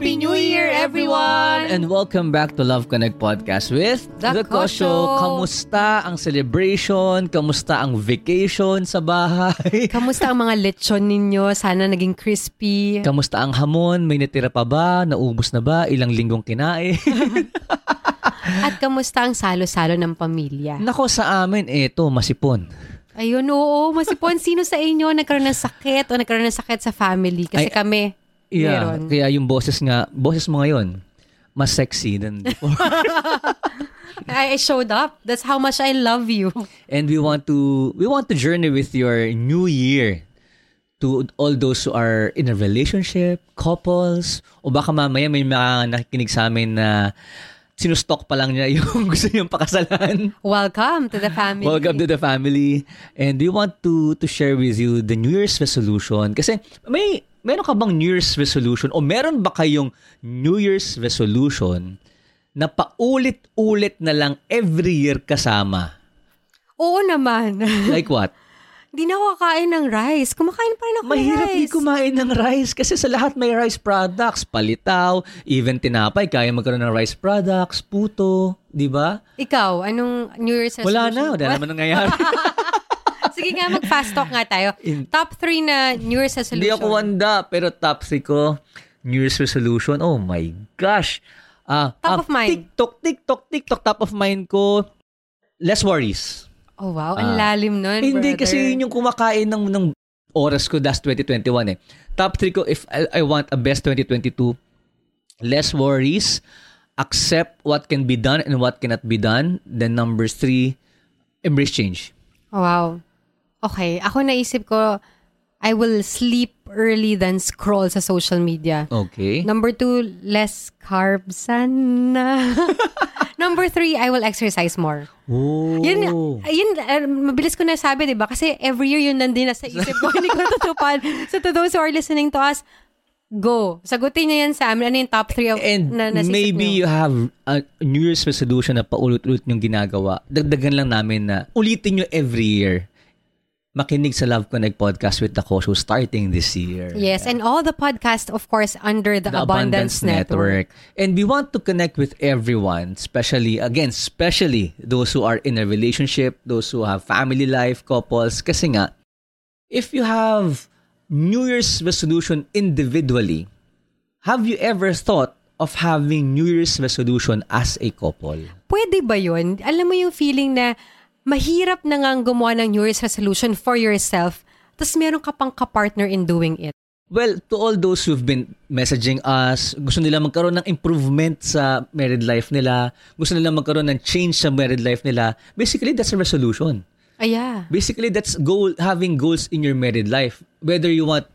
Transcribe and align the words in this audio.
Happy 0.00 0.16
New 0.16 0.32
Year, 0.32 0.64
everyone! 0.72 1.68
And 1.68 1.92
welcome 1.92 2.32
back 2.32 2.56
to 2.56 2.64
Love 2.64 2.88
Connect 2.88 3.20
Podcast 3.20 3.68
with 3.68 4.08
The 4.16 4.48
Kosho. 4.48 5.20
Kamusta 5.20 6.00
ang 6.08 6.16
celebration? 6.16 7.28
Kamusta 7.28 7.84
ang 7.84 8.00
vacation 8.00 8.88
sa 8.88 9.04
bahay? 9.04 9.60
Kamusta 9.92 10.32
ang 10.32 10.40
mga 10.40 10.56
lechon 10.56 11.04
ninyo? 11.04 11.52
Sana 11.52 11.84
naging 11.84 12.16
crispy. 12.16 13.04
Kamusta 13.04 13.44
ang 13.44 13.52
hamon? 13.52 14.08
May 14.08 14.16
natira 14.16 14.48
pa 14.48 14.64
ba? 14.64 15.04
Naubos 15.04 15.52
na 15.52 15.60
ba? 15.60 15.84
Ilang 15.84 16.16
linggong 16.16 16.48
kinain? 16.48 16.96
At 18.64 18.80
kamusta 18.80 19.28
ang 19.28 19.36
salo-salo 19.36 20.00
ng 20.00 20.16
pamilya? 20.16 20.80
Nako 20.80 21.12
sa 21.12 21.44
amin, 21.44 21.68
eto, 21.68 22.08
masipon. 22.08 22.72
Ayun, 23.20 23.44
oo. 23.52 23.92
Masipon, 23.92 24.40
sino 24.48 24.64
sa 24.64 24.80
inyo 24.80 25.12
nagkaroon 25.12 25.44
ng 25.44 25.60
sakit 25.60 26.08
o 26.08 26.16
nagkaroon 26.16 26.48
ng 26.48 26.56
sakit 26.56 26.80
sa 26.88 26.92
family? 26.94 27.44
Kasi 27.44 27.68
Ay, 27.68 27.74
kami, 27.74 28.16
Yeah, 28.50 28.98
meron. 28.98 29.06
kaya 29.06 29.26
yung 29.30 29.46
boses 29.46 29.78
nga, 29.78 30.10
boses 30.10 30.50
mo 30.50 30.60
ngayon, 30.60 30.98
mas 31.54 31.70
sexy 31.70 32.18
than 32.18 32.42
before. 32.42 32.74
I 34.28 34.56
showed 34.56 34.90
up. 34.92 35.18
That's 35.24 35.42
how 35.42 35.58
much 35.58 35.80
I 35.80 35.92
love 35.92 36.28
you. 36.28 36.52
and 36.90 37.08
we 37.08 37.18
want 37.18 37.46
to 37.46 37.90
we 37.96 38.06
want 38.06 38.28
to 38.28 38.34
journey 38.36 38.68
with 38.70 38.94
your 38.94 39.32
new 39.32 39.66
year 39.66 40.22
to 41.00 41.24
all 41.40 41.56
those 41.56 41.80
who 41.84 41.92
are 41.96 42.28
in 42.36 42.52
a 42.52 42.54
relationship, 42.54 43.40
couples, 43.56 44.44
o 44.60 44.68
baka 44.68 44.92
mamaya 44.92 45.32
may 45.32 45.42
mga 45.42 45.88
nakikinig 45.88 46.28
sa 46.28 46.52
amin 46.52 46.76
na 46.76 47.16
sinustok 47.80 48.28
pa 48.28 48.36
lang 48.36 48.52
niya 48.52 48.68
yung 48.76 49.08
gusto 49.08 49.32
niyang 49.32 49.48
pakasalan. 49.48 50.36
Welcome 50.44 51.08
to 51.08 51.16
the 51.16 51.32
family. 51.32 51.64
Welcome 51.64 51.96
to 51.96 52.06
the 52.06 52.20
family. 52.20 52.84
And 53.16 53.40
we 53.40 53.48
want 53.48 53.80
to 53.88 54.20
to 54.20 54.26
share 54.28 54.52
with 54.52 54.76
you 54.76 55.00
the 55.00 55.16
New 55.16 55.32
Year's 55.32 55.56
resolution. 55.56 56.36
Kasi 56.36 56.60
may 56.84 57.24
meron 57.42 57.64
ka 57.64 57.72
bang 57.72 57.92
New 57.96 58.10
Year's 58.12 58.36
resolution 58.36 58.88
o 58.92 59.00
meron 59.00 59.40
ba 59.40 59.50
kayong 59.50 59.90
New 60.20 60.60
Year's 60.60 60.96
resolution 60.96 61.96
na 62.52 62.66
paulit-ulit 62.66 63.96
na 64.02 64.12
lang 64.12 64.32
every 64.50 65.06
year 65.06 65.22
kasama? 65.22 65.96
Oo 66.76 67.00
naman. 67.04 67.60
Like 67.94 68.08
what? 68.08 68.32
Di 68.90 69.06
na 69.06 69.14
ako 69.14 69.38
kakain 69.38 69.70
ng 69.70 69.86
rice. 69.86 70.34
Kumakain 70.34 70.74
pa 70.74 70.82
rin 70.82 70.96
ako 70.98 71.06
ng 71.06 71.10
Mahirap 71.14 71.46
rice. 71.46 71.58
di 71.62 71.70
kumain 71.70 72.10
ng 72.10 72.30
rice 72.34 72.72
kasi 72.74 72.98
sa 72.98 73.06
lahat 73.06 73.38
may 73.38 73.54
rice 73.54 73.78
products, 73.78 74.42
palitaw, 74.42 75.22
even 75.46 75.78
tinapay, 75.78 76.26
kaya 76.26 76.50
magkaroon 76.50 76.82
ng 76.82 76.90
rice 76.90 77.14
products, 77.14 77.78
puto, 77.78 78.58
di 78.66 78.90
ba? 78.90 79.22
Ikaw, 79.38 79.86
anong 79.86 80.34
New 80.42 80.58
Year's 80.58 80.74
resolution? 80.74 80.90
Wala 80.90 81.14
na, 81.14 81.22
wala 81.38 81.54
naman 81.54 81.70
nangyayari. 81.70 82.10
Sige 83.40 83.56
nga, 83.56 83.66
mag-fast 83.72 84.12
talk 84.12 84.28
nga 84.28 84.44
tayo. 84.44 84.76
In- 84.84 85.08
Top 85.08 85.32
3 85.34 85.64
na 85.64 85.76
New 85.96 86.20
Year's 86.20 86.36
resolution. 86.36 86.60
Hindi 86.60 86.70
ako 86.70 86.86
wanda, 86.92 87.42
pero 87.48 87.72
top 87.72 88.04
3 88.04 88.20
ko, 88.20 88.60
New 89.00 89.24
Year's 89.24 89.40
resolution, 89.40 90.04
oh 90.04 90.20
my 90.20 90.52
gosh. 90.76 91.24
Ah, 91.64 91.96
Top 91.98 92.10
ah, 92.12 92.20
of 92.20 92.28
mind. 92.28 92.50
TikTok, 92.68 92.92
TikTok, 93.00 93.40
TikTok, 93.48 93.80
top 93.80 94.00
of 94.02 94.12
mind 94.12 94.44
ko, 94.46 94.84
less 95.56 95.80
worries. 95.80 96.50
Oh 96.76 96.92
wow, 96.92 97.16
ang 97.16 97.36
Ah. 97.36 97.52
lalim 97.52 97.80
nun, 97.80 98.00
Hindi 98.00 98.36
brother. 98.36 98.40
kasi 98.40 98.56
yun 98.72 98.84
yung 98.84 98.92
kumakain 98.92 99.44
ng, 99.44 99.68
ng 99.68 99.84
oras 100.32 100.64
ko, 100.66 100.80
that's 100.80 101.00
2021 101.00 101.72
eh. 101.72 101.76
Top 102.16 102.36
3 102.36 102.52
ko, 102.52 102.64
if 102.64 102.84
I, 102.88 103.20
I 103.20 103.22
want 103.22 103.48
a 103.52 103.58
best 103.60 103.84
2022, 103.84 104.56
less 105.40 105.72
worries, 105.72 106.40
accept 106.96 107.60
what 107.62 107.88
can 107.88 108.04
be 108.04 108.16
done 108.16 108.44
and 108.44 108.60
what 108.60 108.80
cannot 108.80 109.00
be 109.04 109.16
done. 109.16 109.60
Then 109.64 109.96
number 109.96 110.28
3, 110.28 110.76
embrace 111.44 111.72
change. 111.72 112.12
Oh, 112.52 112.60
wow. 112.60 113.00
Okay, 113.60 114.00
ako 114.00 114.24
naisip 114.24 114.64
ko, 114.64 115.00
I 115.60 115.76
will 115.76 116.00
sleep 116.00 116.56
early 116.72 117.12
than 117.14 117.36
scroll 117.36 117.92
sa 117.92 118.00
social 118.00 118.40
media. 118.40 118.88
Okay. 118.88 119.44
Number 119.44 119.76
two, 119.76 120.16
less 120.24 120.72
carbs 120.80 121.36
sana. 121.36 122.56
Number 123.40 123.68
three, 123.68 123.96
I 123.96 124.08
will 124.08 124.24
exercise 124.24 124.80
more. 124.80 125.08
Oh. 125.28 125.76
Yun, 125.84 126.00
yun 126.44 126.70
uh, 126.80 127.04
mabilis 127.04 127.56
ko 127.56 127.64
na 127.64 127.76
sabi, 127.76 128.08
di 128.08 128.16
ba? 128.16 128.28
Kasi 128.28 128.56
every 128.60 128.88
year 128.88 129.00
yun 129.00 129.20
nandun 129.20 129.52
nasa 129.52 129.68
isip 129.68 129.96
ko, 130.00 130.08
hindi 130.16 130.32
ko 130.32 130.40
natutupad. 130.40 131.04
So 131.28 131.40
to 131.44 131.52
those 131.52 131.76
who 131.76 131.80
are 131.80 131.92
listening 131.92 132.32
to 132.32 132.40
us, 132.40 132.64
go. 133.30 133.80
Sagutin 133.84 134.32
niyo 134.32 134.36
yan 134.48 134.52
sa 134.56 134.72
amin. 134.72 134.90
Ano 134.90 134.96
yung 135.04 135.12
top 135.12 135.30
three 135.30 135.52
of, 135.52 135.60
And 135.62 135.92
na 135.92 136.10
nasisip 136.10 136.32
maybe 136.32 136.66
niyo? 136.66 136.78
you 136.82 136.86
have 136.88 137.14
a 137.46 137.62
New 137.78 138.02
Year's 138.02 138.24
resolution 138.26 138.80
na 138.80 138.84
paulit-ulit 138.84 139.44
yung 139.46 139.60
ginagawa. 139.60 140.24
Dagdagan 140.26 140.74
lang 140.74 140.88
namin 140.90 141.28
na 141.30 141.36
ulitin 141.54 142.00
nyo 142.00 142.06
every 142.10 142.48
year. 142.48 142.89
Makinig 143.70 144.18
sa 144.18 144.26
Love 144.26 144.50
Connect 144.50 144.74
podcast 144.74 145.22
with 145.22 145.38
the 145.38 145.46
Kosho 145.46 145.78
starting 145.78 146.34
this 146.34 146.58
year. 146.58 146.90
Yes, 146.90 147.22
and 147.22 147.38
all 147.38 147.62
the 147.62 147.72
podcasts, 147.72 148.26
of 148.26 148.50
course, 148.50 148.74
under 148.82 149.22
the, 149.22 149.30
the 149.30 149.46
Abundance, 149.46 150.02
Network. 150.02 150.74
And 150.98 151.14
we 151.14 151.22
want 151.22 151.54
to 151.54 151.62
connect 151.62 151.94
with 151.94 152.18
everyone, 152.18 152.98
especially, 152.98 153.62
again, 153.62 153.94
especially 153.94 154.74
those 154.82 155.14
who 155.14 155.22
are 155.22 155.38
in 155.46 155.54
a 155.54 155.70
relationship, 155.70 156.42
those 156.42 156.66
who 156.74 156.82
have 156.82 157.06
family 157.06 157.46
life, 157.46 157.86
couples. 157.86 158.42
Kasi 158.42 158.74
nga, 158.74 158.90
if 159.70 159.94
you 159.94 160.02
have 160.02 160.66
New 161.06 161.46
Year's 161.46 161.78
resolution 161.78 162.50
individually, 162.50 163.46
have 164.26 164.50
you 164.50 164.58
ever 164.58 164.90
thought 164.98 165.38
of 165.62 165.78
having 165.78 166.34
New 166.34 166.50
Year's 166.50 166.80
resolution 166.82 167.46
as 167.46 167.78
a 167.78 167.94
couple? 167.94 168.50
Pwede 168.66 169.06
ba 169.06 169.14
yun? 169.14 169.62
Alam 169.62 169.86
mo 169.86 169.94
yung 169.94 170.10
feeling 170.10 170.58
na 170.58 170.74
mahirap 171.30 171.86
na 171.86 172.02
nga 172.02 172.10
gumawa 172.18 172.58
ng 172.58 172.74
New 172.74 172.82
Year's 172.82 172.98
resolution 172.98 173.54
for 173.54 173.78
yourself, 173.78 174.42
tapos 174.74 174.98
meron 174.98 175.22
ka 175.22 175.30
pang 175.30 175.54
kapartner 175.54 176.10
in 176.10 176.26
doing 176.26 176.58
it. 176.58 176.74
Well, 177.10 177.38
to 177.50 177.54
all 177.58 177.74
those 177.74 178.02
who've 178.06 178.22
been 178.22 178.54
messaging 178.70 179.22
us, 179.22 179.74
gusto 179.78 180.02
nila 180.02 180.18
magkaroon 180.18 180.62
ng 180.62 180.66
improvement 180.66 181.42
sa 181.42 181.86
married 181.94 182.22
life 182.26 182.50
nila, 182.50 182.94
gusto 183.14 183.38
nila 183.38 183.54
magkaroon 183.54 183.86
ng 183.90 184.02
change 184.02 184.38
sa 184.38 184.50
married 184.50 184.82
life 184.82 185.06
nila, 185.06 185.38
basically 185.54 185.94
that's 185.94 186.14
a 186.14 186.18
resolution. 186.18 186.82
Ay, 187.20 187.36
yeah. 187.36 187.68
Basically, 187.68 188.08
that's 188.08 188.32
goal 188.40 188.72
having 188.80 189.20
goals 189.20 189.44
in 189.52 189.60
your 189.60 189.76
married 189.76 190.08
life. 190.08 190.40
Whether 190.64 190.88
you 190.88 191.04
want 191.04 191.28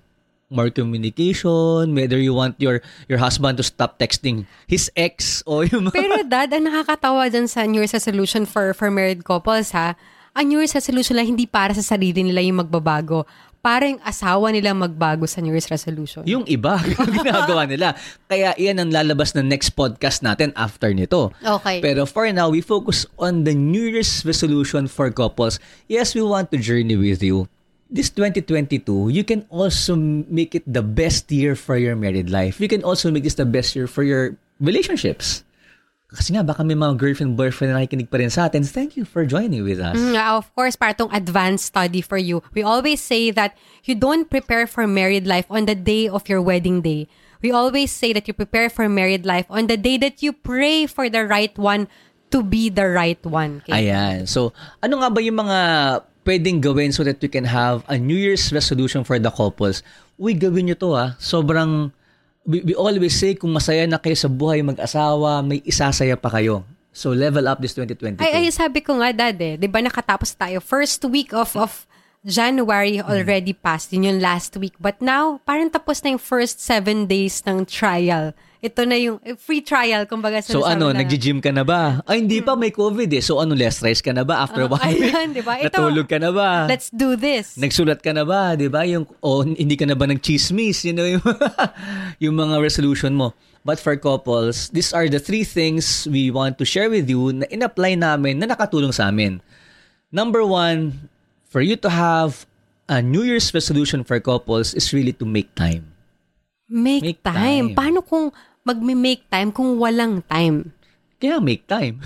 more 0.50 0.70
communication, 0.70 1.96
whether 1.96 2.18
you 2.18 2.34
want 2.34 2.54
your 2.62 2.82
your 3.10 3.18
husband 3.18 3.58
to 3.58 3.66
stop 3.66 3.98
texting 3.98 4.46
his 4.66 4.92
ex 4.94 5.42
o 5.46 5.66
yung 5.66 5.90
mga- 5.90 5.96
Pero 5.98 6.16
dad, 6.24 6.50
ang 6.54 6.70
nakakatawa 6.70 7.26
dyan 7.28 7.50
sa 7.50 7.66
New 7.66 7.82
Year's 7.82 7.94
resolution 7.94 8.46
for, 8.46 8.74
for 8.74 8.94
married 8.94 9.26
couples 9.26 9.74
ha, 9.74 9.98
ang 10.36 10.46
New 10.46 10.62
Year's 10.62 10.76
resolution 10.76 11.18
lang 11.18 11.26
hindi 11.26 11.50
para 11.50 11.74
sa 11.74 11.82
sarili 11.82 12.22
nila 12.22 12.44
yung 12.44 12.62
magbabago. 12.62 13.26
Para 13.66 13.90
yung 13.90 13.98
asawa 14.06 14.54
nila 14.54 14.78
magbago 14.78 15.26
sa 15.26 15.42
New 15.42 15.50
Year's 15.50 15.66
resolution. 15.74 16.22
yung 16.30 16.46
iba 16.46 16.78
yung 16.94 17.10
ginagawa 17.10 17.66
nila. 17.66 17.98
Kaya 18.30 18.54
iyan 18.54 18.78
ang 18.78 18.90
lalabas 18.94 19.34
na 19.34 19.42
next 19.42 19.74
podcast 19.74 20.22
natin 20.22 20.54
after 20.54 20.94
nito. 20.94 21.34
Okay. 21.42 21.82
Pero 21.82 22.06
for 22.06 22.30
now, 22.30 22.54
we 22.54 22.62
focus 22.62 23.10
on 23.18 23.42
the 23.42 23.58
New 23.58 23.90
Year's 23.90 24.22
resolution 24.22 24.86
for 24.86 25.10
couples. 25.10 25.58
Yes, 25.90 26.14
we 26.14 26.22
want 26.22 26.54
to 26.54 26.62
journey 26.62 26.94
with 26.94 27.26
you. 27.26 27.50
This 27.86 28.10
2022, 28.10 29.14
you 29.14 29.24
can 29.24 29.46
also 29.54 29.96
make 29.96 30.58
it 30.58 30.66
the 30.66 30.82
best 30.82 31.30
year 31.30 31.54
for 31.54 31.78
your 31.78 31.96
married 31.96 32.34
life. 32.34 32.60
You 32.60 32.68
can 32.68 32.84
also 32.84 33.12
make 33.12 33.24
this 33.24 33.38
the 33.38 33.46
best 33.46 33.76
year 33.76 33.86
for 33.86 34.02
your 34.02 34.38
relationships. 34.58 35.46
Kasi 36.16 36.34
nga, 36.34 36.42
baka 36.42 36.64
may 36.64 36.74
mga 36.74 36.98
girlfriend, 36.98 37.36
boyfriend 37.36 37.76
na 37.76 37.84
nakikinig 37.84 38.10
pa 38.10 38.18
rin 38.18 38.32
sa 38.32 38.48
atin. 38.48 38.64
Thank 38.64 38.96
you 38.96 39.04
for 39.04 39.28
joining 39.28 39.62
with 39.68 39.84
us. 39.84 40.00
Mm, 40.00 40.16
of 40.18 40.48
course, 40.56 40.80
para 40.80 40.96
tong 40.96 41.12
advanced 41.12 41.70
study 41.70 42.00
for 42.00 42.18
you. 42.18 42.42
We 42.56 42.64
always 42.64 43.04
say 43.04 43.30
that 43.36 43.54
you 43.84 43.94
don't 43.94 44.30
prepare 44.30 44.66
for 44.66 44.88
married 44.88 45.28
life 45.28 45.46
on 45.52 45.68
the 45.68 45.76
day 45.76 46.08
of 46.08 46.26
your 46.32 46.42
wedding 46.42 46.82
day. 46.82 47.12
We 47.44 47.52
always 47.52 47.92
say 47.92 48.14
that 48.16 48.26
you 48.26 48.34
prepare 48.34 48.72
for 48.72 48.88
married 48.88 49.28
life 49.28 49.46
on 49.52 49.68
the 49.68 49.78
day 49.78 50.00
that 50.02 50.24
you 50.24 50.34
pray 50.34 50.88
for 50.88 51.12
the 51.12 51.28
right 51.28 51.54
one 51.60 51.92
to 52.32 52.42
be 52.42 52.72
the 52.72 52.88
right 52.90 53.22
one. 53.22 53.62
Okay? 53.66 53.86
Ayan. 53.92 54.26
So, 54.26 54.56
ano 54.82 55.04
nga 55.04 55.10
ba 55.12 55.20
yung 55.22 55.46
mga 55.46 55.60
pwedeng 56.26 56.60
gawin 56.60 56.90
so 56.90 57.06
that 57.06 57.22
you 57.22 57.30
can 57.30 57.46
have 57.46 57.86
a 57.86 57.96
New 57.96 58.18
Year's 58.18 58.50
resolution 58.50 59.06
for 59.06 59.22
the 59.22 59.30
couples? 59.30 59.86
Uy, 60.18 60.34
gawin 60.34 60.68
nyo 60.68 60.76
to 60.76 60.98
ah. 60.98 61.14
Sobrang, 61.22 61.94
we, 62.44 62.66
we 62.66 62.74
always 62.74 63.14
say 63.14 63.38
kung 63.38 63.54
masaya 63.54 63.86
na 63.86 64.02
kayo 64.02 64.18
sa 64.18 64.28
buhay 64.28 64.66
mag-asawa, 64.66 65.46
may 65.46 65.62
isasaya 65.64 66.18
pa 66.18 66.34
kayo. 66.34 66.66
So, 66.96 67.12
level 67.12 67.46
up 67.46 67.60
this 67.60 67.76
2022. 67.78 68.24
Ay, 68.24 68.48
ay, 68.48 68.52
sabi 68.56 68.80
ko 68.80 68.96
nga, 68.98 69.12
dad 69.12 69.38
eh. 69.38 69.60
Di 69.60 69.68
ba 69.68 69.84
nakatapos 69.84 70.32
tayo? 70.34 70.64
First 70.64 71.04
week 71.12 71.36
of, 71.36 71.52
of 71.60 71.84
January 72.24 73.04
already 73.04 73.52
passed. 73.52 73.92
Yun 73.92 74.16
yung 74.16 74.20
last 74.24 74.56
week. 74.58 74.74
But 74.80 75.04
now, 75.04 75.44
parang 75.44 75.70
tapos 75.70 76.02
na 76.02 76.16
yung 76.16 76.24
first 76.24 76.64
seven 76.64 77.06
days 77.06 77.44
ng 77.44 77.68
trial. 77.68 78.32
Ito 78.64 78.82
na 78.88 78.96
yung 78.96 79.18
eh, 79.22 79.36
free 79.36 79.60
trial, 79.62 80.08
kumbaga. 80.08 80.40
So 80.40 80.64
sinasabi 80.64 80.72
ano, 80.72 80.86
na- 80.92 81.04
nagji-gym 81.04 81.40
ka 81.40 81.52
na 81.52 81.64
ba? 81.64 82.00
Ay, 82.08 82.24
hindi 82.24 82.40
pa, 82.40 82.56
may 82.56 82.72
COVID 82.72 83.08
eh. 83.12 83.24
So 83.24 83.40
ano, 83.40 83.54
less 83.54 83.84
rice 83.84 84.00
ka 84.00 84.16
na 84.16 84.24
ba 84.24 84.44
after 84.44 84.66
Oh, 84.66 84.72
one 84.72 84.82
week? 84.86 85.12
ayan, 85.12 85.36
di 85.36 85.44
ba? 85.44 85.60
Natulog 85.60 86.08
ka 86.08 86.18
na 86.18 86.32
ba? 86.32 86.66
Let's 86.66 86.88
do 86.90 87.16
this. 87.16 87.56
Nagsulat 87.56 88.00
ka 88.00 88.12
na 88.12 88.24
ba, 88.24 88.54
'di 88.54 88.68
ba? 88.68 88.84
Yung 88.86 89.06
o 89.20 89.42
hindi 89.44 89.76
ka 89.76 89.88
na 89.88 89.96
ba 89.96 90.06
nagchismis, 90.06 90.84
you 90.84 90.94
know, 90.94 91.08
yung, 91.14 91.24
yung 92.20 92.36
mga 92.36 92.62
resolution 92.62 93.16
mo. 93.16 93.32
But 93.66 93.82
for 93.82 93.98
couples, 93.98 94.70
these 94.70 94.94
are 94.94 95.10
the 95.10 95.18
three 95.18 95.42
things 95.42 96.06
we 96.06 96.30
want 96.30 96.62
to 96.62 96.66
share 96.70 96.86
with 96.86 97.10
you 97.10 97.34
na 97.34 97.50
in-apply 97.50 97.98
namin 97.98 98.38
na 98.38 98.46
nakatulong 98.46 98.94
sa 98.94 99.10
amin. 99.10 99.42
Number 100.14 100.46
one, 100.46 101.10
for 101.50 101.66
you 101.66 101.74
to 101.82 101.90
have 101.90 102.46
a 102.86 103.02
New 103.02 103.26
Year's 103.26 103.50
resolution 103.58 104.06
for 104.06 104.22
couples 104.22 104.78
is 104.78 104.94
really 104.94 105.18
to 105.18 105.26
make 105.26 105.50
time. 105.58 105.95
Make, 106.66 107.04
Make 107.04 107.22
time. 107.22 107.36
time. 107.36 107.68
Paano 107.74 108.02
kung 108.02 108.34
magme-make 108.62 109.30
time 109.30 109.54
kung 109.54 109.78
walang 109.78 110.26
time? 110.26 110.74
Kaya 111.16 111.38
make 111.38 111.64
time. 111.66 112.02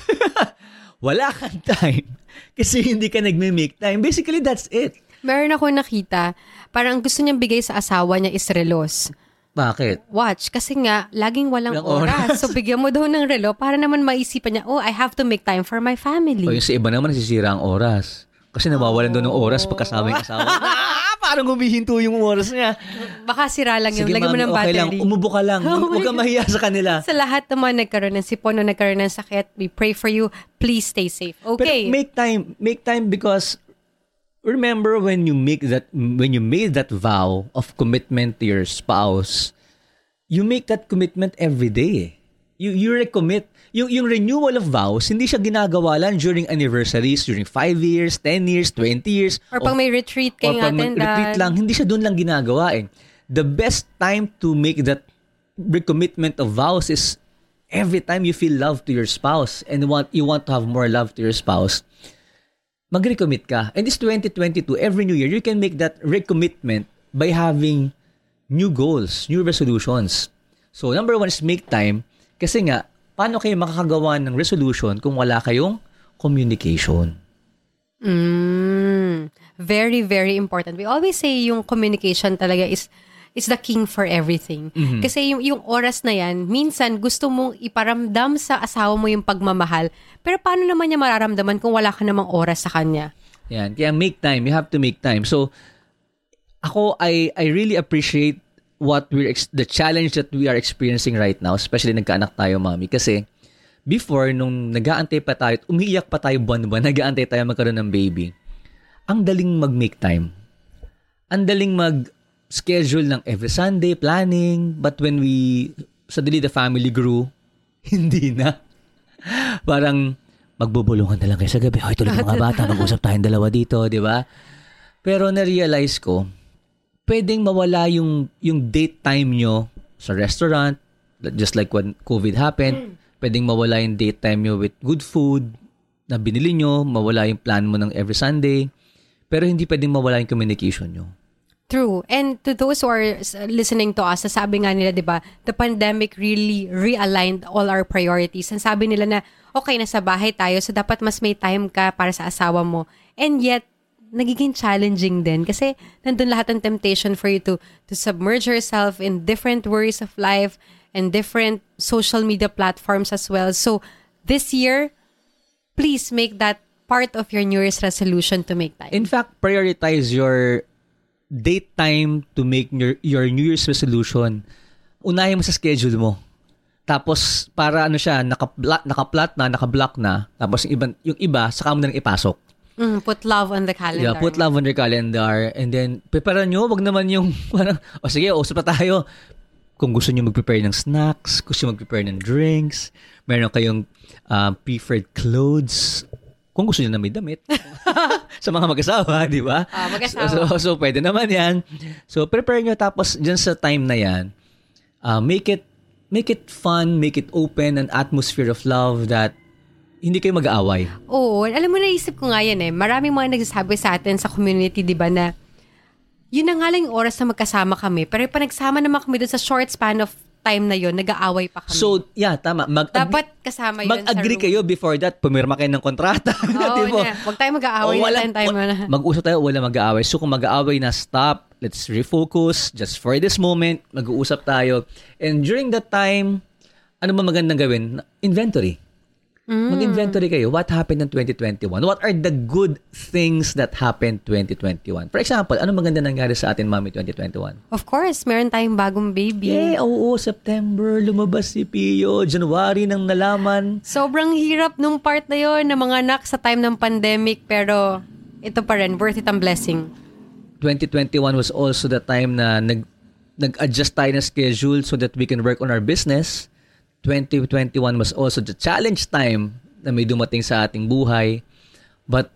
Wala 1.00 1.32
kang 1.32 1.64
time. 1.64 2.06
Kasi 2.54 2.84
hindi 2.84 3.08
ka 3.08 3.24
nagme-make 3.24 3.80
time. 3.80 4.04
Basically, 4.04 4.44
that's 4.44 4.68
it. 4.70 5.00
Meron 5.20 5.52
ako 5.52 5.72
nakita, 5.72 6.36
parang 6.70 7.00
ang 7.00 7.04
gusto 7.04 7.20
niyang 7.20 7.40
bigay 7.40 7.60
sa 7.60 7.76
asawa 7.76 8.20
niya 8.20 8.32
is 8.32 8.48
relos. 8.52 9.12
Bakit? 9.52 10.08
Watch, 10.08 10.48
kasi 10.48 10.76
nga, 10.78 11.08
laging 11.10 11.48
walang 11.50 11.76
Walang 11.76 11.88
oras. 12.08 12.16
oras. 12.32 12.40
So, 12.40 12.48
bigyan 12.50 12.80
mo 12.80 12.88
daw 12.88 13.04
ng 13.04 13.28
relo 13.28 13.52
para 13.52 13.76
naman 13.76 14.04
maisipan 14.04 14.56
niya, 14.56 14.64
oh, 14.64 14.80
I 14.80 14.92
have 14.92 15.16
to 15.16 15.24
make 15.24 15.44
time 15.44 15.64
for 15.64 15.80
my 15.80 15.96
O 15.96 16.00
family. 16.00 16.44
yung 16.44 16.60
sa 16.60 16.72
iba 16.72 16.88
naman, 16.88 17.12
nasisira 17.12 17.52
ang 17.52 17.60
oras. 17.60 18.28
Kasi 18.52 18.68
nawawalan 18.68 19.12
doon 19.12 19.28
ng 19.28 19.36
oras 19.36 19.64
pagkasama 19.64 20.10
yung 20.10 20.24
asawa. 20.24 20.48
parang 21.30 21.46
humihinto 21.46 22.02
yung 22.02 22.18
oras 22.18 22.50
niya. 22.50 22.74
Baka 23.22 23.46
sira 23.54 23.78
lang 23.78 23.94
yung 23.94 24.10
Sige, 24.10 24.18
lagyan 24.18 24.34
mo 24.34 24.40
ng 24.42 24.50
okay 24.50 24.74
lang. 24.74 24.90
battery. 24.90 25.00
Umubo 25.06 25.30
ka 25.30 25.42
lang. 25.46 25.62
Oh 25.70 25.86
Huwag 25.86 26.02
kang 26.02 26.18
mahiya 26.18 26.44
sa 26.50 26.58
kanila. 26.58 27.06
sa 27.06 27.14
lahat 27.14 27.46
mga 27.46 27.86
nagkaroon 27.86 28.18
ng 28.18 28.26
sipon 28.26 28.58
o 28.58 28.66
nagkaroon 28.66 29.06
ng 29.06 29.14
sakit, 29.14 29.54
we 29.54 29.70
pray 29.70 29.94
for 29.94 30.10
you. 30.10 30.34
Please 30.58 30.90
stay 30.90 31.06
safe. 31.06 31.38
Okay. 31.46 31.86
Pero 31.86 31.94
make 31.94 32.12
time, 32.18 32.58
make 32.58 32.82
time 32.82 33.14
because 33.14 33.62
remember 34.42 34.98
when 34.98 35.30
you 35.30 35.38
make 35.38 35.62
that 35.70 35.86
when 35.94 36.34
you 36.34 36.42
made 36.42 36.74
that 36.74 36.90
vow 36.90 37.46
of 37.54 37.76
commitment 37.78 38.42
to 38.42 38.50
your 38.50 38.66
spouse, 38.66 39.54
you 40.26 40.42
make 40.42 40.66
that 40.68 40.90
commitment 40.90 41.38
every 41.38 41.70
day. 41.70 42.18
You 42.58 42.74
you 42.74 42.90
recommit. 42.98 43.46
Yung 43.72 43.90
yung 43.90 44.08
renewal 44.10 44.58
of 44.58 44.66
vows, 44.66 45.14
hindi 45.14 45.30
siya 45.30 45.38
ginagawa 45.38 46.02
lang 46.02 46.18
during 46.18 46.50
anniversaries, 46.50 47.26
during 47.26 47.46
5 47.46 47.78
years, 47.80 48.18
10 48.18 48.50
years, 48.50 48.74
20 48.74 49.06
years. 49.06 49.38
or 49.54 49.62
pag 49.62 49.78
may 49.78 49.94
retreat 49.94 50.34
or 50.42 50.58
kayo 50.58 50.62
pag 50.66 50.74
natin, 50.74 50.98
retreat 50.98 51.34
lang, 51.38 51.52
hindi 51.54 51.74
siya 51.78 51.86
doon 51.86 52.02
lang 52.02 52.18
ginagawa 52.18 52.74
eh. 52.74 52.90
The 53.30 53.46
best 53.46 53.86
time 54.02 54.34
to 54.42 54.58
make 54.58 54.82
that 54.90 55.06
recommitment 55.54 56.42
of 56.42 56.58
vows 56.58 56.90
is 56.90 57.22
every 57.70 58.02
time 58.02 58.26
you 58.26 58.34
feel 58.34 58.58
love 58.58 58.82
to 58.90 58.92
your 58.92 59.06
spouse 59.06 59.62
and 59.70 59.86
want 59.86 60.10
you 60.10 60.26
want 60.26 60.50
to 60.50 60.52
have 60.52 60.66
more 60.66 60.90
love 60.90 61.14
to 61.14 61.22
your 61.22 61.36
spouse, 61.36 61.86
mag-recommit 62.90 63.46
ka. 63.46 63.70
And 63.78 63.86
this 63.86 64.02
2022, 64.02 64.66
every 64.82 65.06
new 65.06 65.14
year, 65.14 65.30
you 65.30 65.46
can 65.46 65.62
make 65.62 65.78
that 65.78 66.02
recommitment 66.02 66.90
by 67.14 67.30
having 67.30 67.94
new 68.50 68.74
goals, 68.74 69.30
new 69.30 69.46
resolutions. 69.46 70.34
So, 70.74 70.90
number 70.90 71.14
one 71.18 71.30
is 71.30 71.46
make 71.46 71.70
time. 71.70 72.02
Kasi 72.42 72.66
nga, 72.66 72.89
paano 73.20 73.36
kayo 73.36 73.60
makakagawa 73.60 74.16
ng 74.24 74.32
resolution 74.32 74.96
kung 75.04 75.20
wala 75.20 75.44
kayong 75.44 75.76
communication? 76.16 77.20
Mm, 78.00 79.28
very, 79.60 80.00
very 80.00 80.40
important. 80.40 80.80
We 80.80 80.88
always 80.88 81.20
say 81.20 81.44
yung 81.44 81.68
communication 81.68 82.40
talaga 82.40 82.64
is 82.64 82.88
is 83.36 83.52
the 83.52 83.60
king 83.60 83.84
for 83.84 84.08
everything. 84.08 84.72
Mm-hmm. 84.72 85.04
Kasi 85.04 85.36
yung, 85.36 85.44
yung 85.44 85.62
oras 85.68 86.08
na 86.08 86.16
yan, 86.16 86.48
minsan 86.48 86.98
gusto 86.98 87.28
mong 87.28 87.60
iparamdam 87.60 88.40
sa 88.40 88.64
asawa 88.64 88.96
mo 88.96 89.12
yung 89.12 89.22
pagmamahal. 89.22 89.92
Pero 90.24 90.40
paano 90.40 90.64
naman 90.64 90.88
niya 90.88 90.98
mararamdaman 90.98 91.60
kung 91.60 91.76
wala 91.76 91.92
ka 91.92 92.08
namang 92.08 92.32
oras 92.32 92.66
sa 92.66 92.72
kanya? 92.72 93.12
Yan. 93.52 93.76
Kaya 93.76 93.92
make 93.92 94.18
time. 94.24 94.48
You 94.48 94.56
have 94.56 94.72
to 94.74 94.80
make 94.82 95.04
time. 95.04 95.28
So, 95.28 95.54
ako, 96.66 96.98
I, 96.98 97.30
I 97.38 97.54
really 97.54 97.76
appreciate 97.76 98.42
what 98.80 99.12
we're, 99.12 99.30
ex- 99.30 99.52
the 99.52 99.68
challenge 99.68 100.16
that 100.16 100.32
we 100.32 100.48
are 100.48 100.56
experiencing 100.56 101.20
right 101.20 101.38
now, 101.44 101.54
especially 101.54 101.94
nagkaanak 101.94 102.34
tayo, 102.34 102.58
mami. 102.58 102.88
Kasi, 102.88 103.28
before, 103.84 104.32
nung 104.32 104.72
nag-aantay 104.72 105.20
pa 105.22 105.36
tayo, 105.36 105.60
umiiyak 105.68 106.08
pa 106.08 106.18
tayo 106.18 106.40
buwan-buwan, 106.42 106.88
nag-aantay 106.90 107.28
tayo 107.28 107.44
magkaroon 107.46 107.78
ng 107.78 107.92
baby, 107.92 108.32
ang 109.06 109.28
daling 109.28 109.60
mag-make 109.60 110.00
time. 110.00 110.32
Ang 111.30 111.46
daling 111.46 111.76
mag-schedule 111.78 113.06
ng 113.06 113.22
every 113.28 113.52
Sunday, 113.52 113.94
planning, 113.94 114.74
but 114.80 114.98
when 115.04 115.22
we, 115.22 115.70
suddenly 116.10 116.42
the 116.42 116.50
family 116.50 116.90
grew, 116.90 117.30
hindi 117.92 118.34
na. 118.34 118.58
Parang, 119.70 120.16
magbubulungan 120.60 121.16
na 121.24 121.36
lang 121.36 121.40
kayo 121.40 121.52
sa 121.52 121.64
gabi. 121.64 121.80
Hoy, 121.80 121.96
tulad 121.96 122.20
ng 122.20 122.28
mga 122.28 122.40
bata, 122.40 122.68
mag-usap 122.68 123.00
tayong 123.00 123.24
dalawa 123.24 123.48
dito, 123.48 123.80
di 123.88 124.04
ba? 124.04 124.28
Pero 125.00 125.32
na-realize 125.32 126.04
ko, 126.04 126.28
pwedeng 127.10 127.42
mawala 127.42 127.90
yung, 127.90 128.30
yung 128.38 128.70
date 128.70 129.02
time 129.02 129.34
nyo 129.34 129.66
sa 129.98 130.14
restaurant, 130.14 130.78
just 131.34 131.58
like 131.58 131.74
when 131.74 131.98
COVID 132.06 132.38
happened, 132.38 133.02
pwedeng 133.18 133.50
mawala 133.50 133.82
yung 133.82 133.98
date 133.98 134.22
time 134.22 134.46
nyo 134.46 134.62
with 134.62 134.78
good 134.86 135.02
food 135.02 135.58
na 136.06 136.22
binili 136.22 136.54
nyo, 136.54 136.86
mawala 136.86 137.26
yung 137.26 137.42
plan 137.42 137.66
mo 137.66 137.82
ng 137.82 137.90
every 137.98 138.14
Sunday, 138.14 138.70
pero 139.26 139.50
hindi 139.50 139.66
pwedeng 139.66 139.94
mawala 139.94 140.22
yung 140.22 140.30
communication 140.30 140.90
nyo. 140.94 141.06
True. 141.70 142.02
And 142.10 142.42
to 142.50 142.58
those 142.58 142.82
who 142.82 142.90
are 142.90 143.22
listening 143.46 143.94
to 143.94 144.02
us, 144.02 144.26
sabi 144.26 144.66
nga 144.66 144.74
nila, 144.74 144.90
di 144.90 145.06
ba, 145.06 145.22
the 145.46 145.54
pandemic 145.54 146.18
really 146.18 146.66
realigned 146.66 147.46
all 147.46 147.70
our 147.70 147.86
priorities. 147.86 148.50
And 148.50 148.58
sabi 148.58 148.90
nila 148.90 149.06
na, 149.06 149.20
okay, 149.54 149.78
nasa 149.78 150.02
bahay 150.02 150.34
tayo, 150.34 150.58
so 150.66 150.74
dapat 150.74 151.06
mas 151.06 151.22
may 151.22 151.38
time 151.38 151.70
ka 151.70 151.94
para 151.94 152.10
sa 152.10 152.26
asawa 152.26 152.66
mo. 152.66 152.90
And 153.14 153.38
yet, 153.38 153.70
nagiging 154.10 154.54
challenging 154.54 155.22
din 155.22 155.46
kasi 155.46 155.78
nandun 156.02 156.34
lahat 156.34 156.50
ng 156.50 156.62
temptation 156.62 157.14
for 157.14 157.30
you 157.30 157.38
to 157.38 157.62
to 157.86 157.94
submerge 157.94 158.50
yourself 158.50 158.98
in 158.98 159.26
different 159.26 159.70
worries 159.70 160.02
of 160.02 160.10
life 160.18 160.58
and 160.94 161.14
different 161.14 161.62
social 161.78 162.26
media 162.26 162.50
platforms 162.50 163.14
as 163.14 163.30
well. 163.30 163.54
So, 163.54 163.82
this 164.26 164.54
year, 164.54 164.90
please 165.78 166.10
make 166.10 166.42
that 166.42 166.62
part 166.90 167.14
of 167.14 167.30
your 167.30 167.46
New 167.46 167.62
Year's 167.62 167.82
resolution 167.86 168.42
to 168.50 168.58
make 168.58 168.74
time. 168.82 168.90
In 168.90 169.06
fact, 169.06 169.38
prioritize 169.38 170.10
your 170.10 170.66
date 171.30 171.70
time 171.78 172.26
to 172.34 172.42
make 172.42 172.74
your, 172.74 172.98
your 173.06 173.30
New 173.30 173.46
Year's 173.46 173.70
resolution. 173.70 174.42
Unahin 175.06 175.38
mo 175.38 175.46
sa 175.46 175.54
schedule 175.54 175.96
mo. 175.96 176.18
Tapos, 176.90 177.54
para 177.54 177.86
ano 177.86 178.02
siya, 178.02 178.26
naka-plot, 178.26 178.90
naka-plot 178.90 179.38
na, 179.38 179.46
naka-block 179.54 179.94
na. 180.02 180.26
Tapos, 180.42 180.66
yung 180.66 180.74
iba, 180.74 180.86
yung 181.06 181.20
iba 181.22 181.44
saka 181.54 181.78
mo 181.78 181.86
na 181.86 181.94
ipasok. 181.94 182.49
Mm, 182.80 183.04
put 183.04 183.28
love 183.28 183.52
on 183.52 183.68
the 183.68 183.76
calendar. 183.76 184.16
Yeah, 184.16 184.16
put 184.16 184.40
love 184.40 184.56
on 184.56 184.64
your 184.64 184.74
calendar. 184.74 185.52
And 185.52 185.76
then, 185.76 186.00
prepare 186.08 186.48
nyo. 186.48 186.72
Wag 186.72 186.80
naman 186.80 187.12
yung, 187.12 187.36
parang, 187.54 187.76
o 188.00 188.08
sige, 188.08 188.32
usap 188.32 188.64
na 188.64 188.68
tayo. 188.72 188.96
Kung 189.76 189.92
gusto 189.92 190.16
nyo 190.16 190.32
mag-prepare 190.32 190.64
ng 190.64 190.72
snacks, 190.72 191.44
gusto 191.44 191.68
nyo 191.68 191.76
mag-prepare 191.76 192.08
ng 192.08 192.20
drinks, 192.24 192.96
meron 193.28 193.52
kayong 193.52 193.84
uh, 194.32 194.56
preferred 194.64 195.08
clothes, 195.12 196.08
kung 196.56 196.68
gusto 196.68 196.84
nyo 196.84 196.92
na 196.96 197.00
may 197.04 197.12
damit. 197.12 197.44
sa 198.44 198.50
mga 198.52 198.66
mag-asawa, 198.70 199.28
di 199.28 199.44
ba? 199.44 199.68
Ah, 199.72 199.88
mag-asawa. 199.92 200.28
So, 200.32 200.40
so, 200.48 200.56
so, 200.58 200.72
pwede 200.80 201.04
naman 201.04 201.28
yan. 201.28 201.64
So, 202.08 202.28
prepare 202.28 202.64
nyo. 202.64 202.76
Tapos, 202.80 203.20
dyan 203.20 203.40
sa 203.40 203.56
time 203.56 203.84
na 203.88 203.98
yan, 203.98 204.24
uh, 205.04 205.20
make 205.20 205.52
it 205.52 205.64
make 206.10 206.32
it 206.34 206.50
fun, 206.50 206.98
make 206.98 207.22
it 207.22 207.30
open, 207.38 207.78
an 207.78 207.90
atmosphere 207.94 208.50
of 208.50 208.66
love 208.66 209.14
that 209.14 209.38
hindi 210.00 210.18
kayo 210.24 210.36
mag-aaway. 210.36 210.88
Oo, 211.12 211.44
alam 211.44 211.70
mo, 211.70 211.78
naisip 211.78 212.16
ko 212.16 212.32
nga 212.32 212.40
yan 212.40 212.60
eh. 212.64 212.72
Maraming 212.72 213.12
mga 213.12 213.36
nagsasabi 213.36 213.76
sa 213.76 214.00
atin 214.00 214.16
sa 214.16 214.32
community, 214.32 214.80
di 214.80 214.96
ba, 214.96 215.12
na 215.12 215.36
yun 216.30 216.48
na 216.48 216.56
nga 216.56 216.70
lang 216.72 216.88
yung 216.88 216.96
oras 216.96 217.20
na 217.20 217.36
magkasama 217.36 217.76
kami. 217.76 218.08
Pero 218.08 218.24
pa 218.32 218.40
nagsama 218.40 218.80
naman 218.80 219.02
kami 219.04 219.20
doon 219.20 219.32
sa 219.32 219.42
short 219.42 219.68
span 219.68 220.00
of 220.00 220.14
time 220.40 220.72
na 220.72 220.78
yun, 220.78 220.96
nag-aaway 220.96 221.52
pa 221.52 221.68
kami. 221.68 221.76
So, 221.76 222.08
yeah, 222.16 222.40
tama. 222.40 222.64
Mag 222.70 222.96
Dapat 222.96 223.44
kasama 223.44 223.84
yun 223.84 223.92
Mag-agree 223.92 224.40
kayo 224.40 224.64
before 224.64 224.96
that, 224.96 225.20
pumirma 225.20 225.60
kayo 225.60 225.68
ng 225.68 225.84
kontrata. 225.84 226.32
Oo, 226.48 226.88
ba? 226.96 227.12
na. 227.12 227.14
Huwag 227.28 227.38
tayo 227.38 227.52
mag-aaway 227.60 227.96
O, 227.96 228.00
na 228.00 228.04
walang- 228.08 228.32
tayo 228.32 228.48
na. 228.56 228.88
Mag-usap 228.88 229.24
tayo, 229.28 229.38
wala 229.44 229.60
mag-aaway. 229.60 230.04
So 230.08 230.16
kung 230.16 230.32
mag-aaway 230.32 230.80
na, 230.80 230.96
stop. 230.96 231.52
Let's 231.60 231.92
refocus. 231.92 232.72
Just 232.72 233.04
for 233.04 233.20
this 233.20 233.36
moment, 233.36 233.84
mag-uusap 233.92 234.48
tayo. 234.48 234.88
And 235.20 235.44
during 235.44 235.76
that 235.76 235.92
time, 235.92 236.40
ano 237.04 237.12
ba 237.12 237.22
magandang 237.24 237.60
gawin? 237.60 237.84
Inventory. 238.24 238.80
Mm. 239.50 239.74
Mag-inventory 239.74 240.30
kayo. 240.30 240.54
What 240.54 240.70
happened 240.70 241.02
in 241.02 241.10
2021? 241.10 241.82
What 241.82 241.98
are 242.06 242.14
the 242.14 242.30
good 242.30 242.78
things 242.94 243.58
that 243.58 243.74
happened 243.74 244.22
2021? 244.30 245.10
For 245.10 245.18
example, 245.18 245.58
ano 245.58 245.74
maganda 245.74 246.06
nangyari 246.06 246.38
sa 246.38 246.54
atin, 246.54 246.70
Mami, 246.70 246.94
2021? 246.94 247.58
Of 247.74 247.90
course, 247.90 248.30
meron 248.30 248.54
tayong 248.54 248.78
bagong 248.78 249.10
baby. 249.10 249.50
Yeah, 249.50 249.82
oo, 249.82 250.14
September, 250.22 251.02
lumabas 251.02 251.58
si 251.58 251.66
Pio. 251.66 252.30
January 252.30 252.86
nang 252.86 253.10
nalaman. 253.10 253.82
Sobrang 253.82 254.38
hirap 254.38 254.78
nung 254.78 255.02
part 255.02 255.26
na 255.26 255.42
yon 255.42 255.66
ng 255.66 255.80
mga 255.82 256.06
anak 256.06 256.30
sa 256.30 256.38
time 256.38 256.62
ng 256.62 256.78
pandemic, 256.78 257.42
pero 257.50 258.06
ito 258.46 258.62
pa 258.62 258.78
rin, 258.78 259.02
worth 259.02 259.18
it 259.18 259.26
ang 259.26 259.42
blessing. 259.42 259.90
2021 260.62 261.18
was 261.34 261.50
also 261.50 261.90
the 261.90 262.04
time 262.04 262.38
na 262.38 262.62
nag 262.62 262.86
nag-adjust 263.40 263.96
tayo 263.96 264.12
ng 264.12 264.22
schedule 264.22 264.84
so 264.84 265.00
that 265.00 265.16
we 265.16 265.24
can 265.26 265.42
work 265.42 265.64
on 265.64 265.72
our 265.72 265.80
business. 265.80 266.49
2021 267.04 267.78
was 267.98 268.12
also 268.12 268.44
the 268.44 268.56
challenge 268.56 269.08
time 269.08 269.56
na 269.84 269.92
may 269.92 270.04
dumating 270.04 270.44
sa 270.44 270.68
ating 270.68 270.92
buhay. 270.92 271.42
But 272.10 272.32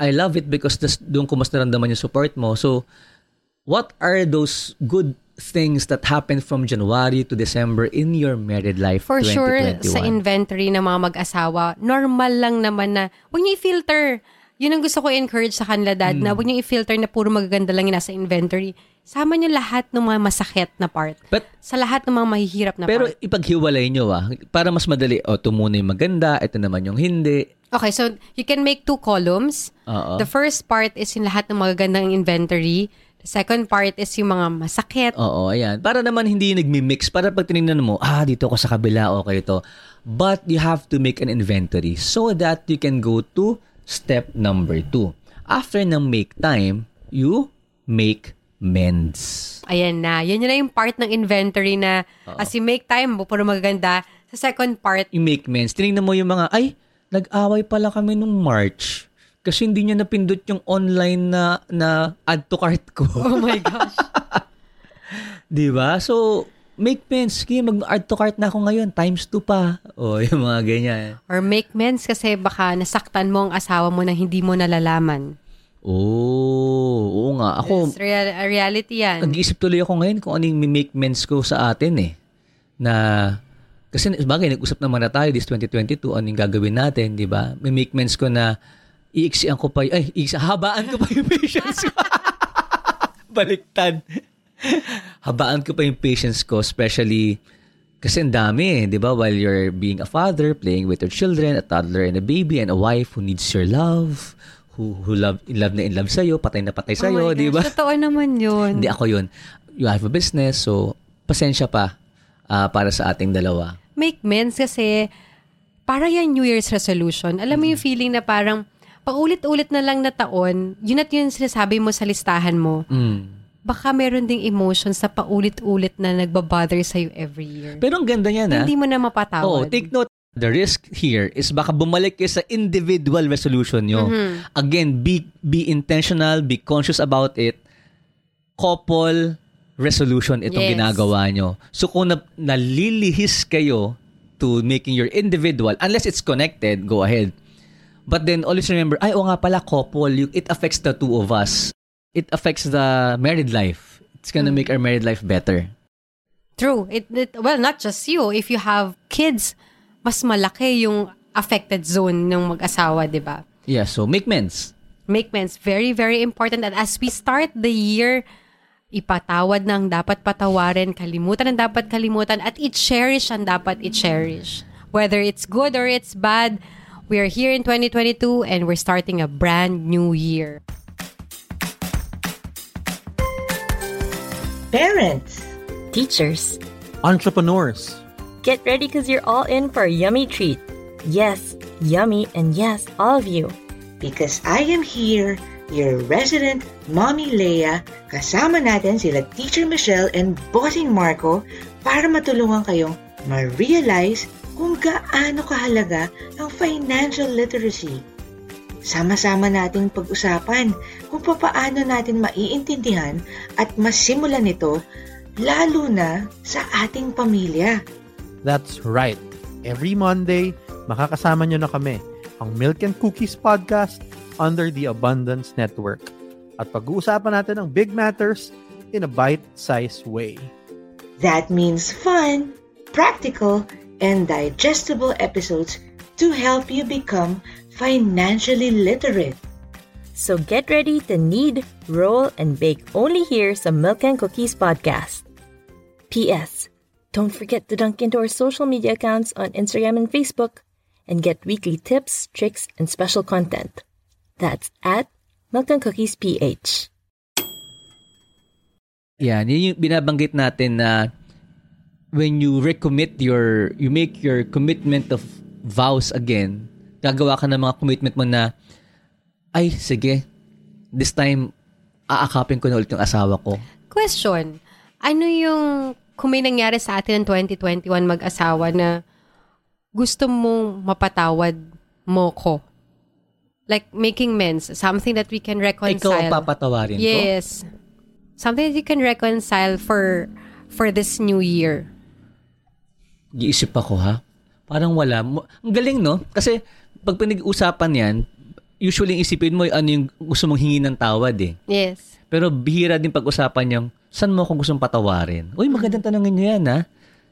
I 0.00 0.10
love 0.10 0.34
it 0.34 0.50
because 0.50 0.76
das, 0.80 0.98
doon 0.98 1.30
ko 1.30 1.38
mas 1.38 1.54
naramdaman 1.54 1.94
yung 1.94 2.00
support 2.00 2.34
mo. 2.34 2.58
So, 2.58 2.82
what 3.62 3.94
are 4.02 4.26
those 4.26 4.74
good 4.90 5.14
things 5.38 5.86
that 5.90 6.06
happened 6.06 6.42
from 6.46 6.66
January 6.66 7.26
to 7.26 7.34
December 7.34 7.86
in 7.90 8.14
your 8.14 8.38
married 8.38 8.78
life 8.78 9.06
For 9.06 9.22
sure, 9.22 9.82
2021? 9.82 9.94
sa 9.94 10.00
inventory 10.02 10.70
ng 10.70 10.82
mga 10.82 10.98
mag-asawa, 11.10 11.74
normal 11.82 12.32
lang 12.38 12.62
naman 12.62 12.94
na, 12.94 13.02
huwag 13.30 13.42
niyo 13.42 13.58
i-filter. 13.58 14.22
Yun 14.54 14.70
ang 14.70 14.82
gusto 14.82 15.02
ko 15.02 15.10
i-encourage 15.10 15.54
sa 15.58 15.66
kanila, 15.66 15.98
dad, 15.98 16.14
na 16.14 16.30
huwag 16.30 16.46
niyo 16.46 16.62
i-filter 16.62 16.94
na 16.94 17.10
puro 17.10 17.26
magaganda 17.26 17.74
lang 17.74 17.90
yung 17.90 17.98
nasa 17.98 18.14
inventory. 18.14 18.70
Sama 19.04 19.34
niyo 19.36 19.50
lahat 19.52 19.84
ng 19.90 20.00
mga 20.00 20.20
masakit 20.22 20.70
na 20.78 20.86
part. 20.88 21.18
But 21.28 21.44
Sa 21.60 21.76
lahat 21.76 22.06
ng 22.08 22.14
mga 22.14 22.28
mahihirap 22.30 22.74
na 22.78 22.86
pero 22.88 23.10
part. 23.10 23.18
ipaghiwalay 23.20 23.92
nyo 23.92 24.08
ah 24.14 24.30
para 24.48 24.72
mas 24.72 24.88
madali. 24.88 25.20
O, 25.26 25.36
ito 25.36 25.52
muna 25.52 25.76
yung 25.76 25.90
maganda, 25.90 26.40
ito 26.40 26.56
naman 26.56 26.86
yung 26.88 26.96
hindi. 26.96 27.50
Okay, 27.74 27.90
so 27.90 28.14
you 28.38 28.46
can 28.46 28.62
make 28.62 28.86
two 28.86 28.96
columns. 28.96 29.74
Oo. 29.90 30.16
The 30.16 30.24
first 30.24 30.70
part 30.70 30.94
is 30.94 31.10
yung 31.18 31.26
lahat 31.26 31.50
ng 31.50 31.58
magagandang 31.58 32.14
inventory. 32.14 32.88
The 33.20 33.28
second 33.28 33.66
part 33.66 33.98
is 33.98 34.14
yung 34.16 34.30
mga 34.30 34.46
masakit. 34.54 35.12
Oo, 35.18 35.50
ayan. 35.50 35.82
Para 35.82 36.00
naman 36.00 36.24
hindi 36.30 36.54
nagmi-mix. 36.54 37.10
Para 37.10 37.34
pag 37.34 37.44
tinignan 37.44 37.82
mo, 37.82 37.98
ah, 37.98 38.22
dito 38.22 38.46
ako 38.46 38.56
sa 38.56 38.78
kabila, 38.78 39.10
okay 39.20 39.42
ito. 39.42 39.60
But 40.06 40.46
you 40.46 40.60
have 40.62 40.86
to 40.92 41.00
make 41.02 41.18
an 41.18 41.28
inventory 41.28 41.96
so 41.98 42.30
that 42.36 42.68
you 42.70 42.78
can 42.78 43.02
go 43.02 43.20
to 43.34 43.58
step 43.84 44.32
number 44.34 44.80
two. 44.80 45.12
After 45.44 45.80
ng 45.84 46.08
make 46.08 46.32
time, 46.40 46.88
you 47.12 47.52
make 47.84 48.32
mends. 48.60 49.60
Ayan 49.68 50.00
na. 50.00 50.24
Yan 50.24 50.40
yun 50.40 50.48
na 50.48 50.56
yung 50.56 50.72
part 50.72 50.96
ng 50.96 51.08
inventory 51.12 51.76
na 51.76 52.08
as 52.40 52.52
you 52.56 52.64
make 52.64 52.88
time, 52.88 53.20
puro 53.28 53.44
magaganda. 53.44 54.00
Sa 54.32 54.50
second 54.50 54.80
part, 54.80 55.06
You 55.12 55.20
make 55.20 55.46
mends. 55.46 55.76
Tinignan 55.76 56.02
mo 56.02 56.16
yung 56.16 56.32
mga, 56.32 56.48
ay, 56.50 56.74
nag-away 57.12 57.62
pala 57.62 57.92
kami 57.92 58.16
nung 58.18 58.34
March. 58.40 59.06
Kasi 59.44 59.68
hindi 59.68 59.84
niya 59.84 60.00
napindot 60.00 60.40
yung 60.48 60.64
online 60.64 61.28
na 61.28 61.60
na 61.68 62.16
add 62.24 62.48
to 62.48 62.56
cart 62.56 62.82
ko. 62.96 63.04
oh 63.12 63.36
my 63.36 63.60
gosh. 63.60 63.92
'Di 65.52 65.68
ba? 65.68 66.00
So, 66.00 66.48
make 66.76 67.02
mends. 67.06 67.42
Kaya 67.42 67.60
mag-add 67.60 68.04
to 68.04 68.14
cart 68.14 68.36
na 68.36 68.46
ako 68.46 68.58
ngayon. 68.62 68.88
Times 68.90 69.26
2 69.26 69.38
pa. 69.40 69.78
O, 69.94 70.18
yung 70.24 70.42
mga 70.42 70.60
ganyan. 70.62 71.04
Or 71.24 71.38
make 71.38 71.70
mends 71.72 72.02
kasi 72.02 72.34
baka 72.34 72.74
nasaktan 72.74 73.28
mo 73.28 73.46
ang 73.46 73.52
asawa 73.52 73.88
mo 73.88 74.00
na 74.00 74.10
hindi 74.10 74.38
mo 74.38 74.52
nalalaman. 74.52 75.38
Oo, 75.80 77.00
oo 77.12 77.30
nga. 77.36 77.60
Ako, 77.60 77.88
It's 77.88 78.00
real- 78.00 78.32
a 78.32 78.44
reality 78.44 79.04
yan. 79.04 79.20
nag-iisip 79.20 79.56
tuloy 79.56 79.78
ako 79.78 80.00
ngayon 80.00 80.18
kung 80.18 80.32
ano 80.32 80.44
yung 80.44 80.58
make 80.64 80.92
mends 80.92 81.22
ko 81.22 81.40
sa 81.40 81.68
atin 81.68 81.94
eh. 82.00 82.12
Na, 82.74 82.92
kasi 83.88 84.10
bagay, 84.18 84.50
nag-usap 84.50 84.80
naman 84.80 84.98
na 84.98 85.08
tayo 85.08 85.28
this 85.28 85.44
2022, 85.44 86.10
ano 86.10 86.24
yung 86.24 86.40
gagawin 86.40 86.74
natin, 86.74 87.14
di 87.14 87.28
ba? 87.28 87.52
May 87.60 87.70
make 87.70 87.92
mends 87.92 88.16
ko 88.16 88.26
na 88.26 88.56
iiksian 89.12 89.54
ko 89.54 89.68
pa, 89.68 89.84
ay, 89.84 90.10
iiksi, 90.10 90.34
habaan 90.34 90.88
ko 90.88 90.96
pa 90.96 91.06
yung 91.12 91.28
patience 91.32 91.86
ko. 91.86 91.94
Baliktad. 93.36 94.00
Habaan 95.24 95.64
ko 95.64 95.72
pa 95.72 95.82
yung 95.82 95.96
patience 95.96 96.44
ko, 96.44 96.60
especially 96.60 97.40
kasi 98.04 98.20
ang 98.20 98.36
dami 98.36 98.64
eh, 98.76 98.82
di 98.84 99.00
ba? 99.00 99.16
While 99.16 99.32
you're 99.32 99.72
being 99.72 100.04
a 100.04 100.04
father, 100.04 100.52
playing 100.52 100.84
with 100.84 101.00
your 101.00 101.08
children, 101.08 101.56
a 101.56 101.64
toddler 101.64 102.04
and 102.04 102.20
a 102.20 102.24
baby, 102.24 102.60
and 102.60 102.68
a 102.68 102.76
wife 102.76 103.16
who 103.16 103.24
needs 103.24 103.48
your 103.56 103.64
love, 103.64 104.36
who 104.76 104.92
who 105.08 105.16
love 105.16 105.40
in 105.48 105.56
love 105.56 105.72
na 105.72 105.88
in 105.88 105.96
love 105.96 106.12
sa'yo, 106.12 106.36
patay 106.36 106.60
na 106.60 106.76
patay 106.76 106.92
sa'yo, 106.92 107.32
oh 107.32 107.32
di 107.32 107.48
ba? 107.48 107.64
Totoo 107.64 107.96
naman 107.96 108.36
yun. 108.36 108.84
Hindi 108.84 108.92
ako 108.92 109.08
yun. 109.08 109.32
You 109.72 109.88
have 109.88 110.04
a 110.04 110.12
business, 110.12 110.60
so 110.60 110.92
pasensya 111.24 111.64
pa 111.64 111.96
ah, 112.44 112.68
para 112.68 112.92
sa 112.92 113.08
ating 113.08 113.32
dalawa. 113.32 113.80
Make 113.96 114.20
mends 114.20 114.60
kasi 114.60 115.08
para 115.88 116.04
yan 116.04 116.36
New 116.36 116.44
Year's 116.44 116.68
resolution. 116.68 117.40
Alam 117.40 117.56
mo 117.56 117.64
yung 117.72 117.80
feeling 117.80 118.12
na 118.12 118.20
parang 118.20 118.68
paulit-ulit 119.08 119.72
na 119.72 119.80
lang 119.80 120.04
na 120.04 120.12
taon, 120.12 120.76
yun 120.84 121.00
at 121.00 121.08
yun 121.08 121.32
sinasabi 121.32 121.80
mo 121.80 121.88
sa 121.88 122.04
listahan 122.04 122.56
mo. 122.60 122.84
Mm. 122.92 123.43
Baka 123.64 123.96
meron 123.96 124.28
ding 124.28 124.44
emotions 124.44 125.00
na 125.00 125.08
paulit-ulit 125.08 125.96
na 125.96 126.12
nagbabother 126.12 126.76
sa'yo 126.84 127.08
every 127.16 127.48
year. 127.48 127.80
Pero 127.80 127.96
ang 127.96 128.04
ganda 128.04 128.28
niyan, 128.28 128.52
ha? 128.52 128.60
Hindi 128.62 128.76
mo 128.76 128.84
na 128.84 129.00
mapatawad. 129.00 129.72
take 129.72 129.88
note. 129.88 130.06
The 130.34 130.50
risk 130.50 130.90
here 130.90 131.30
is 131.32 131.54
baka 131.54 131.70
bumalik 131.70 132.18
kayo 132.18 132.26
sa 132.26 132.42
individual 132.50 133.24
resolution 133.30 133.86
nyo. 133.86 134.10
Again, 134.52 135.00
be, 135.00 135.24
be 135.40 135.64
intentional, 135.64 136.42
be 136.42 136.58
conscious 136.58 136.98
about 136.98 137.38
it. 137.38 137.56
Couple 138.58 139.38
resolution 139.78 140.42
itong 140.42 140.62
Yes. 140.62 140.72
ginagawa 140.74 141.30
nyo. 141.30 141.54
So 141.70 141.86
kung 141.86 142.10
na, 142.10 142.20
nalilihis 142.34 143.46
kayo 143.46 143.94
to 144.38 144.60
making 144.60 144.98
your 144.98 145.08
individual, 145.14 145.74
unless 145.80 146.04
it's 146.04 146.20
connected, 146.20 146.84
go 146.84 147.06
ahead. 147.06 147.30
But 148.04 148.26
then 148.26 148.44
always 148.44 148.68
remember, 148.68 148.98
ay, 149.00 149.14
o 149.16 149.24
nga 149.24 149.38
pala, 149.40 149.62
couple, 149.62 150.12
it 150.34 150.50
affects 150.50 150.82
the 150.82 150.92
two 150.92 151.14
of 151.16 151.32
us. 151.32 151.70
It 152.14 152.30
affects 152.30 152.64
the 152.64 153.18
married 153.18 153.50
life. 153.50 154.00
It's 154.14 154.30
gonna 154.30 154.54
make 154.54 154.70
our 154.70 154.78
married 154.78 155.04
life 155.04 155.20
better. 155.20 155.68
True. 156.56 156.86
It, 156.90 157.06
it, 157.10 157.34
well, 157.42 157.58
not 157.58 157.82
just 157.82 158.06
you. 158.06 158.30
If 158.30 158.50
you 158.50 158.58
have 158.58 158.94
kids, 159.10 159.54
mas 160.06 160.22
malaki 160.22 160.86
yung 160.86 161.10
affected 161.34 161.84
zone 161.84 162.30
ng 162.30 162.54
mag-asawa, 162.54 163.10
di 163.10 163.18
ba? 163.18 163.42
Yeah, 163.66 163.84
so 163.84 164.06
make 164.06 164.26
mends. 164.26 164.72
Make 165.10 165.34
mends. 165.34 165.58
Very, 165.58 165.90
very 165.92 166.22
important. 166.22 166.64
And 166.64 166.74
as 166.74 166.96
we 167.02 167.10
start 167.10 167.50
the 167.52 167.74
year, 167.74 168.22
ipatawad 168.94 169.66
ng 169.66 169.90
dapat 169.90 170.22
patawarin, 170.22 170.94
kalimutan 170.94 171.50
ang 171.50 171.58
dapat 171.58 171.90
kalimutan, 171.90 172.38
at 172.38 172.54
i-cherish 172.62 173.34
ang 173.34 173.44
dapat 173.44 173.82
i-cherish. 173.82 174.62
Whether 174.94 175.18
it's 175.18 175.44
good 175.44 175.74
or 175.74 175.90
it's 175.90 176.14
bad, 176.14 176.62
we 177.10 177.18
are 177.18 177.26
here 177.26 177.50
in 177.50 177.66
2022 177.66 178.46
and 178.46 178.70
we're 178.70 178.78
starting 178.78 179.18
a 179.18 179.26
brand 179.26 179.90
new 179.90 180.14
year. 180.14 180.62
Parents, 184.74 185.38
Teachers, 185.94 186.58
Entrepreneurs. 187.06 187.94
get 188.42 188.58
ready 188.66 188.90
because 188.90 189.06
you're 189.06 189.22
all 189.22 189.46
in 189.46 189.70
for 189.70 189.86
a 189.86 189.88
yummy 189.88 190.26
treat. 190.26 190.58
Yes, 191.06 191.54
yummy, 191.78 192.26
and 192.34 192.58
yes, 192.58 192.82
all 192.98 193.22
of 193.22 193.22
you. 193.22 193.54
because 194.02 194.42
I 194.42 194.66
am 194.66 194.82
here, 194.82 195.38
your 195.70 196.02
resident 196.10 196.66
Mommy 196.90 197.30
Leia, 197.30 197.86
kasama 198.10 198.58
natin 198.58 198.98
sila 198.98 199.22
Teacher 199.38 199.62
Michelle 199.62 200.10
and 200.10 200.34
Bossing 200.50 200.90
Marco 200.90 201.46
para 201.86 202.10
matulungan 202.10 202.66
kayong 202.66 202.98
ma-realize 203.30 204.26
kung 204.58 204.74
gaano 204.74 205.46
kahalaga 205.46 206.10
ang 206.42 206.50
financial 206.50 207.30
literacy. 207.30 208.02
Sama-sama 208.84 209.48
nating 209.48 209.88
pag-usapan 209.96 210.76
kung 211.08 211.22
papaano 211.24 211.80
natin 211.88 212.20
maiintindihan 212.20 213.16
at 213.56 213.72
masimulan 213.80 214.44
ito 214.44 214.84
lalo 215.40 215.88
na 215.88 216.28
sa 216.44 216.60
ating 216.84 217.16
pamilya. 217.16 217.80
That's 218.44 218.84
right. 218.84 219.18
Every 219.64 219.96
Monday, 219.96 220.52
makakasama 220.84 221.48
nyo 221.48 221.64
na 221.64 221.70
kami, 221.72 221.96
ang 222.44 222.52
Milk 222.60 222.84
and 222.84 222.92
Cookies 223.00 223.32
Podcast 223.32 224.04
under 224.36 224.68
the 224.68 224.84
Abundance 224.92 225.56
Network. 225.56 226.04
At 226.60 226.68
pag-uusapan 226.68 227.32
natin 227.34 227.56
ang 227.56 227.72
big 227.72 227.88
matters 227.90 228.52
in 228.92 229.02
a 229.02 229.10
bite-sized 229.10 230.04
way. 230.04 230.36
That 231.24 231.48
means 231.48 231.88
fun, 231.88 232.52
practical, 232.92 233.64
and 234.04 234.28
digestible 234.28 235.16
episodes 235.18 235.80
to 236.20 236.30
help 236.30 236.70
you 236.70 236.84
become 236.84 237.42
financially 237.76 238.70
literate. 238.70 239.36
So 240.14 240.38
get 240.38 240.70
ready 240.70 241.02
to 241.10 241.18
knead, 241.18 241.66
roll, 241.90 242.30
and 242.38 242.54
bake 242.54 242.86
only 242.94 243.26
here 243.26 243.54
some 243.54 243.82
Milk 243.82 244.06
and 244.06 244.18
Cookies 244.18 244.54
podcast. 244.54 245.26
P.S. 246.08 246.70
Don't 247.10 247.34
forget 247.34 247.66
to 247.68 247.74
dunk 247.74 248.02
into 248.02 248.18
our 248.18 248.30
social 248.30 248.66
media 248.66 248.94
accounts 248.94 249.34
on 249.34 249.50
Instagram 249.58 249.98
and 249.98 250.10
Facebook 250.10 250.62
and 251.06 251.22
get 251.22 251.42
weekly 251.46 251.76
tips, 251.76 252.30
tricks, 252.30 252.66
and 252.78 252.86
special 252.90 253.22
content. 253.22 253.82
That's 254.38 254.70
at 254.82 255.10
Milk 255.50 255.70
and 255.70 255.82
Cookies 255.82 256.14
PH. 256.14 256.90
Yan, 259.22 259.46
yun 259.46 259.74
yung 259.74 259.78
binabanggit 259.78 260.34
natin 260.34 260.82
na 260.82 261.14
when 262.10 262.42
you 262.42 262.58
recommit 262.58 263.18
your, 263.22 263.70
you 263.78 263.90
make 263.90 264.22
your 264.22 264.42
commitment 264.42 265.14
of 265.14 265.22
vows 265.62 266.10
again, 266.10 266.66
gagawa 267.04 267.36
ka 267.36 267.44
ng 267.44 267.60
mga 267.60 267.76
commitment 267.76 268.14
mo 268.16 268.24
na, 268.24 268.56
ay, 269.52 269.68
sige, 269.68 270.24
this 270.88 271.12
time, 271.12 271.52
aakapin 272.08 272.56
ko 272.56 272.72
na 272.72 272.80
ulit 272.80 272.88
yung 272.88 273.04
asawa 273.04 273.36
ko. 273.44 273.60
Question, 273.92 274.56
ano 275.04 275.24
yung, 275.28 275.92
kung 276.16 276.32
may 276.32 276.40
nangyari 276.40 276.80
sa 276.80 276.96
atin 276.96 277.22
ng 277.22 277.28
2021 277.28 277.84
mag-asawa 278.08 278.72
na 278.72 279.04
gusto 279.92 280.24
mong 280.24 280.80
mapatawad 280.80 281.54
mo 282.08 282.32
ko? 282.32 282.64
Like 283.64 283.88
making 283.92 284.36
amends, 284.36 284.72
something 284.76 285.16
that 285.16 285.28
we 285.32 285.40
can 285.40 285.56
reconcile. 285.56 286.12
Ikaw 286.12 286.28
ang 286.28 286.34
papatawarin 286.34 287.00
ko? 287.00 287.00
Yes. 287.00 287.64
Something 288.36 288.68
that 288.68 288.76
you 288.76 288.84
can 288.84 289.00
reconcile 289.00 289.80
for 289.80 290.28
for 290.68 290.92
this 290.92 291.16
new 291.16 291.40
year. 291.40 291.88
Giisip 293.32 293.72
ako 293.72 293.96
ha. 293.96 294.20
Parang 294.68 294.92
wala. 294.92 295.24
Ang 295.24 295.72
galing 295.72 295.96
no? 295.96 296.20
Kasi 296.36 296.60
pag 297.04 297.20
pinag-usapan 297.20 297.92
yan, 297.92 298.14
usually 298.80 299.20
isipin 299.20 299.54
mo 299.54 299.68
ano 299.68 299.88
yung 299.88 300.04
gusto 300.16 300.48
mong 300.48 300.60
hingi 300.60 300.80
ng 300.80 300.96
tawad 300.96 301.36
eh. 301.38 301.54
Yes. 301.68 302.18
Pero 302.32 302.48
bihira 302.50 302.96
din 302.96 303.12
pag-usapan 303.12 303.66
yung, 303.70 303.86
saan 304.08 304.32
mo 304.32 304.42
ako 304.42 304.64
gustong 304.64 304.80
patawarin? 304.80 305.52
Uy, 305.54 305.68
magandang 305.68 306.02
tanongin 306.02 306.34
nyo 306.34 306.44
yan 306.56 306.64
ha. 306.66 306.78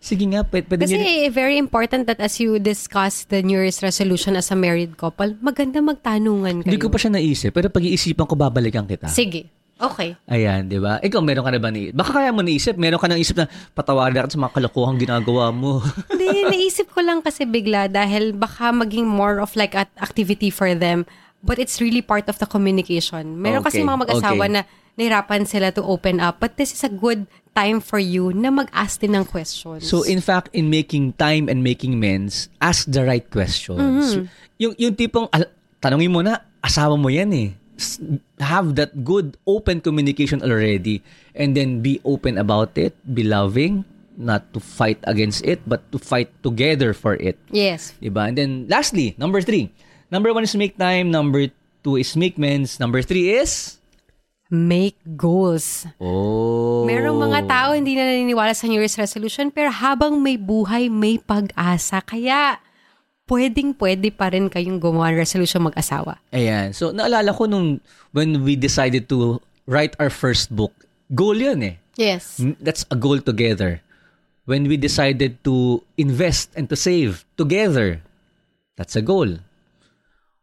Sige 0.02 0.26
nga, 0.26 0.42
pwede, 0.42 0.66
pwede 0.66 0.82
Kasi 0.82 0.98
nyo- 0.98 1.30
very 1.30 1.56
important 1.56 2.10
that 2.10 2.18
as 2.18 2.42
you 2.42 2.58
discuss 2.58 3.22
the 3.30 3.38
New 3.38 3.54
Year's 3.54 3.78
resolution 3.86 4.34
as 4.34 4.50
a 4.50 4.58
married 4.58 4.98
couple, 4.98 5.38
maganda 5.38 5.78
magtanungan 5.78 6.62
kayo. 6.62 6.66
Hindi 6.66 6.82
ko 6.82 6.90
pa 6.90 6.98
siya 6.98 7.14
naisip, 7.14 7.54
pero 7.54 7.70
pag-iisipan 7.70 8.26
ko, 8.26 8.34
babalikan 8.34 8.82
kita. 8.82 9.06
Sige. 9.06 9.46
Okay. 9.82 10.14
Ayan, 10.30 10.70
di 10.70 10.78
ba? 10.78 11.02
Ikaw, 11.02 11.18
meron 11.18 11.42
ka 11.42 11.50
na 11.50 11.58
ba 11.58 11.74
ni... 11.74 11.90
Baka 11.90 12.14
kaya 12.14 12.30
mo 12.30 12.46
naisip, 12.46 12.78
meron 12.78 13.02
ka 13.02 13.10
nang 13.10 13.18
isip 13.18 13.34
na 13.34 13.50
patawarin 13.74 14.30
sa 14.30 14.38
mga 14.38 14.54
kalokohang 14.54 15.02
ginagawa 15.02 15.50
mo. 15.50 15.82
Hindi, 16.14 16.46
naisip 16.46 16.94
ko 16.94 17.02
lang 17.02 17.18
kasi 17.18 17.42
bigla 17.42 17.90
dahil 17.90 18.30
baka 18.30 18.70
maging 18.70 19.10
more 19.10 19.42
of 19.42 19.50
like 19.58 19.74
an 19.74 19.90
activity 19.98 20.54
for 20.54 20.70
them. 20.78 21.02
But 21.42 21.58
it's 21.58 21.82
really 21.82 22.06
part 22.06 22.30
of 22.30 22.38
the 22.38 22.46
communication. 22.46 23.42
Meron 23.42 23.66
kasi 23.66 23.82
Okay, 23.82 23.90
mga 23.90 24.00
mag-asawa 24.06 24.44
okay. 24.46 24.54
na 24.54 24.60
nahirapan 24.94 25.42
sila 25.42 25.74
to 25.74 25.82
open 25.82 26.22
up. 26.22 26.38
But 26.38 26.54
this 26.54 26.70
is 26.70 26.86
a 26.86 26.92
good 26.92 27.26
time 27.50 27.82
for 27.82 27.98
you 27.98 28.30
na 28.30 28.54
mag-ask 28.54 29.02
din 29.02 29.18
ng 29.18 29.26
questions. 29.26 29.82
So 29.82 30.06
in 30.06 30.22
fact, 30.22 30.54
in 30.54 30.70
making 30.70 31.18
time 31.18 31.50
and 31.50 31.66
making 31.66 31.98
amends, 31.98 32.46
ask 32.62 32.86
the 32.86 33.02
right 33.02 33.26
questions. 33.26 34.14
Mm-hmm. 34.14 34.24
Yung 34.62 34.72
yung 34.78 34.94
tipong 34.94 35.26
al- 35.34 35.50
tanungin 35.82 36.14
mo 36.14 36.22
na 36.22 36.38
asawa 36.62 36.94
mo 36.94 37.10
'yan 37.10 37.34
eh. 37.34 37.48
Have 38.40 38.74
that 38.76 39.04
good 39.04 39.36
open 39.46 39.80
communication 39.80 40.42
already 40.42 41.02
and 41.34 41.56
then 41.56 41.80
be 41.80 42.00
open 42.04 42.38
about 42.38 42.76
it, 42.76 42.94
be 43.14 43.22
loving, 43.22 43.84
not 44.16 44.52
to 44.52 44.60
fight 44.60 44.98
against 45.04 45.44
it 45.44 45.60
but 45.66 45.84
to 45.92 45.98
fight 45.98 46.30
together 46.42 46.92
for 46.92 47.14
it. 47.16 47.38
yes. 47.50 47.94
Diba? 48.02 48.28
And 48.28 48.36
then 48.36 48.50
lastly, 48.68 49.14
number 49.18 49.40
three. 49.40 49.72
Number 50.12 50.32
one 50.32 50.44
is 50.44 50.54
make 50.54 50.76
time, 50.76 51.10
number 51.10 51.48
two 51.82 51.96
is 51.96 52.12
make 52.16 52.36
amends, 52.36 52.76
number 52.76 53.00
three 53.00 53.32
is 53.32 53.80
Make 54.52 55.00
goals. 55.16 55.88
Oh. 55.96 56.84
Merong 56.84 57.16
mga 57.16 57.48
tao 57.48 57.72
hindi 57.72 57.96
na 57.96 58.04
naniniwala 58.04 58.52
sa 58.52 58.68
New 58.68 58.84
Year's 58.84 59.00
resolution 59.00 59.48
pero 59.48 59.72
habang 59.72 60.20
may 60.20 60.36
buhay, 60.36 60.92
may 60.92 61.16
pag-asa. 61.16 62.04
Kaya 62.04 62.60
pwedeng 63.32 63.72
pwede 63.80 64.12
pa 64.12 64.28
rin 64.28 64.52
kayong 64.52 64.76
gumawa 64.76 65.16
ng 65.16 65.24
resolution 65.24 65.64
mag-asawa. 65.64 66.20
Ayan. 66.36 66.76
So, 66.76 66.92
naalala 66.92 67.32
ko 67.32 67.48
nung 67.48 67.80
when 68.12 68.44
we 68.44 68.60
decided 68.60 69.08
to 69.08 69.40
write 69.64 69.96
our 69.96 70.12
first 70.12 70.52
book, 70.52 70.76
goal 71.16 71.40
yun 71.40 71.64
eh. 71.64 71.76
Yes. 71.96 72.36
That's 72.60 72.84
a 72.92 72.96
goal 72.96 73.24
together. 73.24 73.80
When 74.44 74.68
we 74.68 74.76
decided 74.76 75.40
to 75.48 75.80
invest 75.96 76.52
and 76.52 76.68
to 76.68 76.76
save 76.76 77.24
together, 77.40 78.04
that's 78.76 78.96
a 78.98 79.04
goal. 79.04 79.40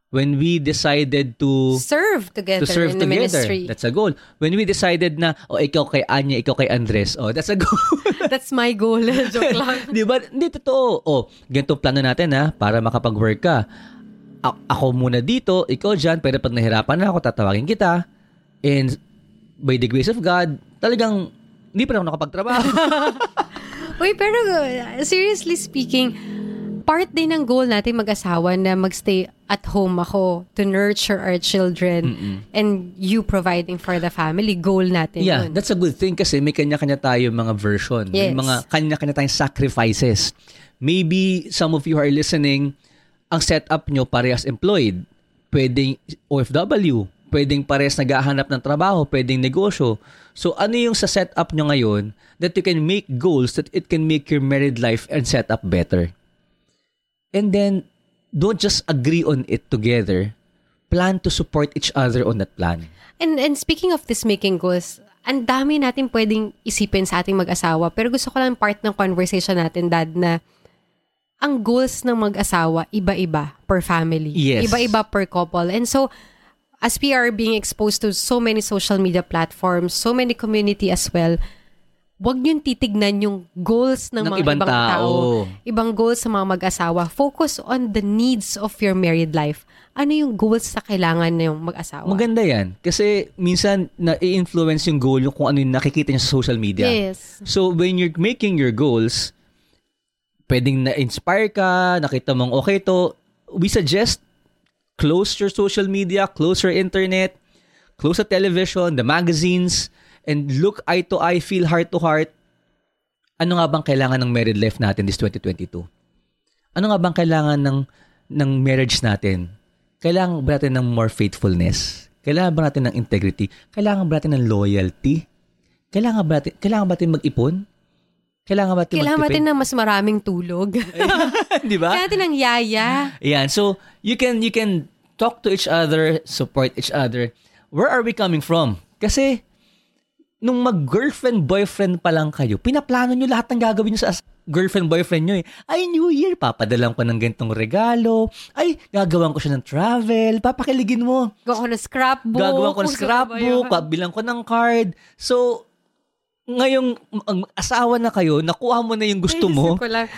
When 0.09 0.41
we 0.41 0.57
decided 0.57 1.37
to 1.37 1.77
Serve 1.77 2.33
together 2.33 2.65
to 2.65 2.69
serve 2.69 2.97
in 2.97 2.97
the 2.97 3.05
together, 3.05 3.29
ministry. 3.29 3.69
that's 3.69 3.85
a 3.85 3.93
goal. 3.93 4.09
When 4.41 4.57
we 4.57 4.65
decided 4.65 5.21
na, 5.21 5.37
oh, 5.53 5.61
ikaw 5.61 5.85
kay 5.85 6.01
Anya, 6.09 6.41
ikaw 6.41 6.57
kay 6.57 6.65
Andres, 6.65 7.13
oh, 7.13 7.29
that's 7.29 7.53
a 7.53 7.57
goal. 7.57 7.77
That's 8.29 8.49
my 8.49 8.73
goal. 8.73 9.01
Joke 9.33 9.53
lang. 9.57 9.89
Di 9.89 10.05
ba? 10.05 10.21
Hindi 10.21 10.53
totoo. 10.53 11.01
Oh, 11.01 11.29
ganito 11.45 11.77
plano 11.77 12.01
natin 12.01 12.29
ha, 12.33 12.49
para 12.49 12.77
makapag-work 12.77 13.41
ka. 13.41 13.65
A- 14.41 14.59
ako 14.69 14.93
muna 14.93 15.21
dito, 15.21 15.65
ikaw 15.65 15.93
dyan, 15.93 16.21
pero 16.21 16.37
pag 16.37 16.53
nahirapan 16.53 16.97
na 16.99 17.09
ako, 17.09 17.17
tatawagin 17.25 17.65
kita. 17.65 18.05
And 18.61 18.97
by 19.57 19.77
the 19.77 19.89
grace 19.89 20.09
of 20.09 20.21
God, 20.21 20.57
talagang 20.77 21.29
hindi 21.69 21.85
pa 21.85 21.93
rin 21.93 22.01
ako 22.01 22.07
nakapagtrabaho. 22.09 22.65
Uy, 24.01 24.13
pero 24.13 24.37
uh, 24.57 25.01
seriously 25.01 25.57
speaking, 25.57 26.13
part 26.89 27.05
din 27.13 27.29
ng 27.29 27.45
goal 27.45 27.69
natin 27.69 28.01
mag-asawa 28.01 28.57
na 28.57 28.73
magstay 28.73 29.29
at 29.45 29.61
home 29.69 30.01
ako 30.01 30.41
to 30.57 30.65
nurture 30.65 31.21
our 31.21 31.37
children 31.37 32.17
and 32.49 32.89
you 32.97 33.21
providing 33.21 33.77
for 33.77 34.01
the 34.01 34.09
family. 34.09 34.57
Goal 34.57 34.89
natin 34.89 35.21
yeah, 35.21 35.45
yun. 35.45 35.53
that's 35.53 35.69
a 35.69 35.77
good 35.77 35.93
thing 35.93 36.17
kasi 36.17 36.41
may 36.41 36.49
kanya-kanya 36.49 36.97
tayo 36.97 37.29
mga 37.29 37.53
version. 37.53 38.09
May 38.09 38.33
Yes. 38.33 38.41
mga 38.41 38.55
kanya-kanya 38.73 39.13
tayong 39.13 39.29
sacrifices. 39.29 40.33
Maybe 40.81 41.53
some 41.53 41.77
of 41.77 41.85
you 41.85 42.01
are 42.01 42.09
listening, 42.09 42.73
ang 43.29 43.41
setup 43.45 43.85
nyo 43.93 44.09
parehas 44.09 44.41
employed. 44.49 45.05
Pwedeng 45.53 45.93
OFW. 46.25 47.05
Pwedeng 47.29 47.61
parehas 47.69 48.01
naghahanap 48.01 48.49
ng 48.49 48.61
trabaho. 48.65 49.05
Pwedeng 49.05 49.37
negosyo. 49.37 50.01
So 50.33 50.57
ano 50.57 50.73
yung 50.73 50.97
sa 50.97 51.05
setup 51.05 51.53
nyo 51.53 51.69
ngayon 51.69 52.17
that 52.41 52.57
you 52.57 52.65
can 52.65 52.81
make 52.81 53.05
goals 53.21 53.53
that 53.61 53.69
it 53.77 53.93
can 53.93 54.09
make 54.09 54.33
your 54.33 54.41
married 54.41 54.81
life 54.81 55.05
and 55.13 55.29
setup 55.29 55.61
better. 55.61 56.17
And 57.33 57.53
then, 57.53 57.85
don't 58.33 58.59
just 58.59 58.83
agree 58.87 59.23
on 59.23 59.45
it 59.47 59.69
together. 59.69 60.33
Plan 60.89 61.19
to 61.21 61.29
support 61.29 61.69
each 61.77 61.91
other 61.93 62.25
on 62.25 62.37
that 62.39 62.55
plan. 62.57 62.89
And, 63.19 63.37
and 63.39 63.57
speaking 63.57 63.91
of 63.91 64.07
this 64.07 64.25
making 64.25 64.57
goals, 64.57 64.99
ang 65.27 65.45
dami 65.45 65.77
natin 65.77 66.09
pwedeng 66.09 66.53
isipin 66.65 67.05
sa 67.05 67.21
ating 67.21 67.37
mag-asawa. 67.37 67.93
Pero 67.93 68.09
gusto 68.09 68.31
ko 68.31 68.39
lang 68.39 68.57
part 68.57 68.81
ng 68.81 68.95
conversation 68.95 69.59
natin, 69.59 69.91
Dad, 69.91 70.15
na 70.15 70.41
ang 71.37 71.61
goals 71.61 72.01
ng 72.03 72.15
mag-asawa, 72.15 72.89
iba-iba 72.91 73.53
per 73.69 73.79
family. 73.79 74.33
Yes. 74.33 74.67
Iba-iba 74.67 75.05
per 75.05 75.29
couple. 75.29 75.69
And 75.69 75.87
so, 75.87 76.09
as 76.81 76.99
we 76.99 77.13
are 77.13 77.31
being 77.31 77.53
exposed 77.53 78.01
to 78.01 78.11
so 78.15 78.39
many 78.39 78.59
social 78.63 78.97
media 78.97 79.23
platforms, 79.23 79.93
so 79.93 80.15
many 80.15 80.33
community 80.33 80.91
as 80.91 81.11
well, 81.13 81.37
wag 82.19 82.35
niyong 82.35 82.59
titignan 82.59 83.23
yung 83.23 83.37
goals 83.55 84.11
ng, 84.11 84.27
Ng 84.27 84.31
mga 84.35 84.41
ibang 84.43 84.59
ibang, 84.59 84.69
tao. 84.69 84.91
tao. 84.91 85.11
Ibang 85.63 85.89
goals 85.95 86.19
sa 86.19 86.27
mga 86.27 86.45
mag-asawa. 86.51 87.07
Focus 87.07 87.63
on 87.63 87.95
the 87.95 88.03
needs 88.03 88.59
of 88.59 88.75
your 88.83 88.91
married 88.91 89.31
life. 89.31 89.63
Ano 89.95 90.11
yung 90.11 90.35
goals 90.35 90.67
sa 90.67 90.83
kailangan 90.83 91.31
ng 91.31 91.71
mag-asawa? 91.71 92.11
Maganda 92.11 92.43
yan. 92.43 92.75
Kasi 92.83 93.31
minsan 93.39 93.87
na-influence 93.95 94.91
yung 94.91 94.99
goal 94.99 95.23
yung 95.23 95.31
kung 95.31 95.47
ano 95.47 95.63
yung 95.63 95.71
nakikita 95.71 96.11
niya 96.11 96.19
sa 96.19 96.35
social 96.35 96.59
media. 96.59 96.91
Yes. 96.91 97.39
So 97.47 97.71
when 97.71 97.95
you're 97.95 98.13
making 98.19 98.59
your 98.59 98.75
goals, 98.75 99.31
pwedeng 100.51 100.91
na-inspire 100.91 101.47
ka, 101.47 102.03
nakita 102.03 102.35
mong 102.35 102.51
okay 102.51 102.83
to, 102.83 103.15
we 103.55 103.71
suggest 103.71 104.19
close 104.99 105.39
your 105.39 105.47
social 105.47 105.87
media, 105.87 106.27
close 106.27 106.67
your 106.67 106.75
internet, 106.75 107.39
close 107.95 108.19
the 108.19 108.27
television, 108.27 108.99
the 108.99 109.07
magazines, 109.07 109.87
and 110.29 110.61
look 110.61 110.85
eye 110.85 111.01
to 111.01 111.17
eye, 111.17 111.41
feel 111.41 111.65
heart 111.65 111.89
to 111.89 111.97
heart. 111.97 112.29
Ano 113.41 113.57
nga 113.57 113.65
bang 113.65 113.81
kailangan 113.81 114.21
ng 114.21 114.29
married 114.29 114.61
life 114.61 114.77
natin 114.77 115.09
this 115.09 115.17
2022? 115.17 115.81
Ano 116.77 116.85
nga 116.93 116.99
bang 117.01 117.15
kailangan 117.17 117.57
ng 117.57 117.77
ng 118.29 118.49
marriage 118.61 119.01
natin? 119.01 119.49
Kailangan 119.97 120.45
ba 120.45 120.61
natin 120.61 120.77
ng 120.77 120.85
more 120.85 121.09
faithfulness? 121.09 122.07
Kailangan 122.21 122.51
ba 122.53 122.61
natin 122.69 122.83
ng 122.87 122.95
integrity? 122.95 123.49
Kailangan 123.73 124.05
ba 124.05 124.21
natin 124.21 124.37
ng 124.37 124.45
loyalty? 124.45 125.25
Kailangan 125.89 126.23
ba 126.29 126.33
natin, 126.37 126.53
kailangan 126.61 126.85
ba 126.85 126.93
natin 126.93 127.15
mag-ipon? 127.17 127.55
Kailangan 128.45 128.73
ba 128.77 128.81
natin 128.85 128.95
Kailangan 129.01 129.19
natin 129.25 129.33
magtipid? 129.33 129.49
ng 129.49 129.57
mas 129.57 129.71
maraming 129.73 130.19
tulog. 130.21 130.69
Di 131.69 131.77
ba? 131.81 131.89
Kailangan 131.89 132.05
natin 132.05 132.21
ng 132.29 132.35
yaya. 132.37 132.89
Yan. 133.25 133.47
So, 133.49 133.81
you 134.05 134.13
can 134.13 134.45
you 134.45 134.53
can 134.53 134.85
talk 135.17 135.41
to 135.41 135.49
each 135.49 135.65
other, 135.65 136.21
support 136.23 136.75
each 136.77 136.93
other. 136.93 137.33
Where 137.73 137.89
are 137.89 138.05
we 138.05 138.13
coming 138.13 138.41
from? 138.41 138.77
Kasi, 139.01 139.41
nung 140.39 140.63
mag-girlfriend, 140.63 141.43
boyfriend 141.43 141.99
pa 141.99 142.15
lang 142.15 142.31
kayo, 142.31 142.55
pinaplano 142.55 143.11
nyo 143.11 143.27
lahat 143.27 143.51
ng 143.51 143.59
gagawin 143.59 143.95
nyo 143.95 144.01
sa 144.01 144.11
as- 144.15 144.23
girlfriend, 144.49 144.89
boyfriend 144.89 145.23
nyo 145.29 145.35
eh. 145.37 145.45
Ay, 145.69 145.85
New 145.91 146.09
Year, 146.09 146.33
papadalang 146.33 146.97
ko 146.97 147.05
ng 147.05 147.19
gantong 147.21 147.53
regalo. 147.53 148.33
Ay, 148.57 148.81
gagawan 148.89 149.29
ko 149.29 149.37
siya 149.37 149.59
ng 149.59 149.65
travel. 149.67 150.41
Papakiligin 150.41 151.05
mo. 151.05 151.29
Gawa 151.45 151.63
ko 151.63 151.67
ng 151.69 151.77
scrapbook. 151.77 152.41
Gagawan 152.41 152.73
ko 152.73 152.81
ng 152.81 152.95
scrapbook, 152.95 153.37
ano 153.37 153.69
ba 153.69 153.77
yun. 153.77 153.85
bilang 153.93 154.11
ko 154.15 154.25
ng 154.25 154.39
card. 154.41 154.97
So, 155.21 155.69
ngayong 156.49 156.97
ang 157.29 157.45
asawa 157.53 158.01
na 158.01 158.09
kayo, 158.09 158.41
nakuha 158.41 158.81
mo 158.81 158.97
na 158.97 159.05
yung 159.05 159.21
gusto 159.21 159.45
mo. 159.53 159.77
Ko 159.77 159.85
lang, 159.85 160.09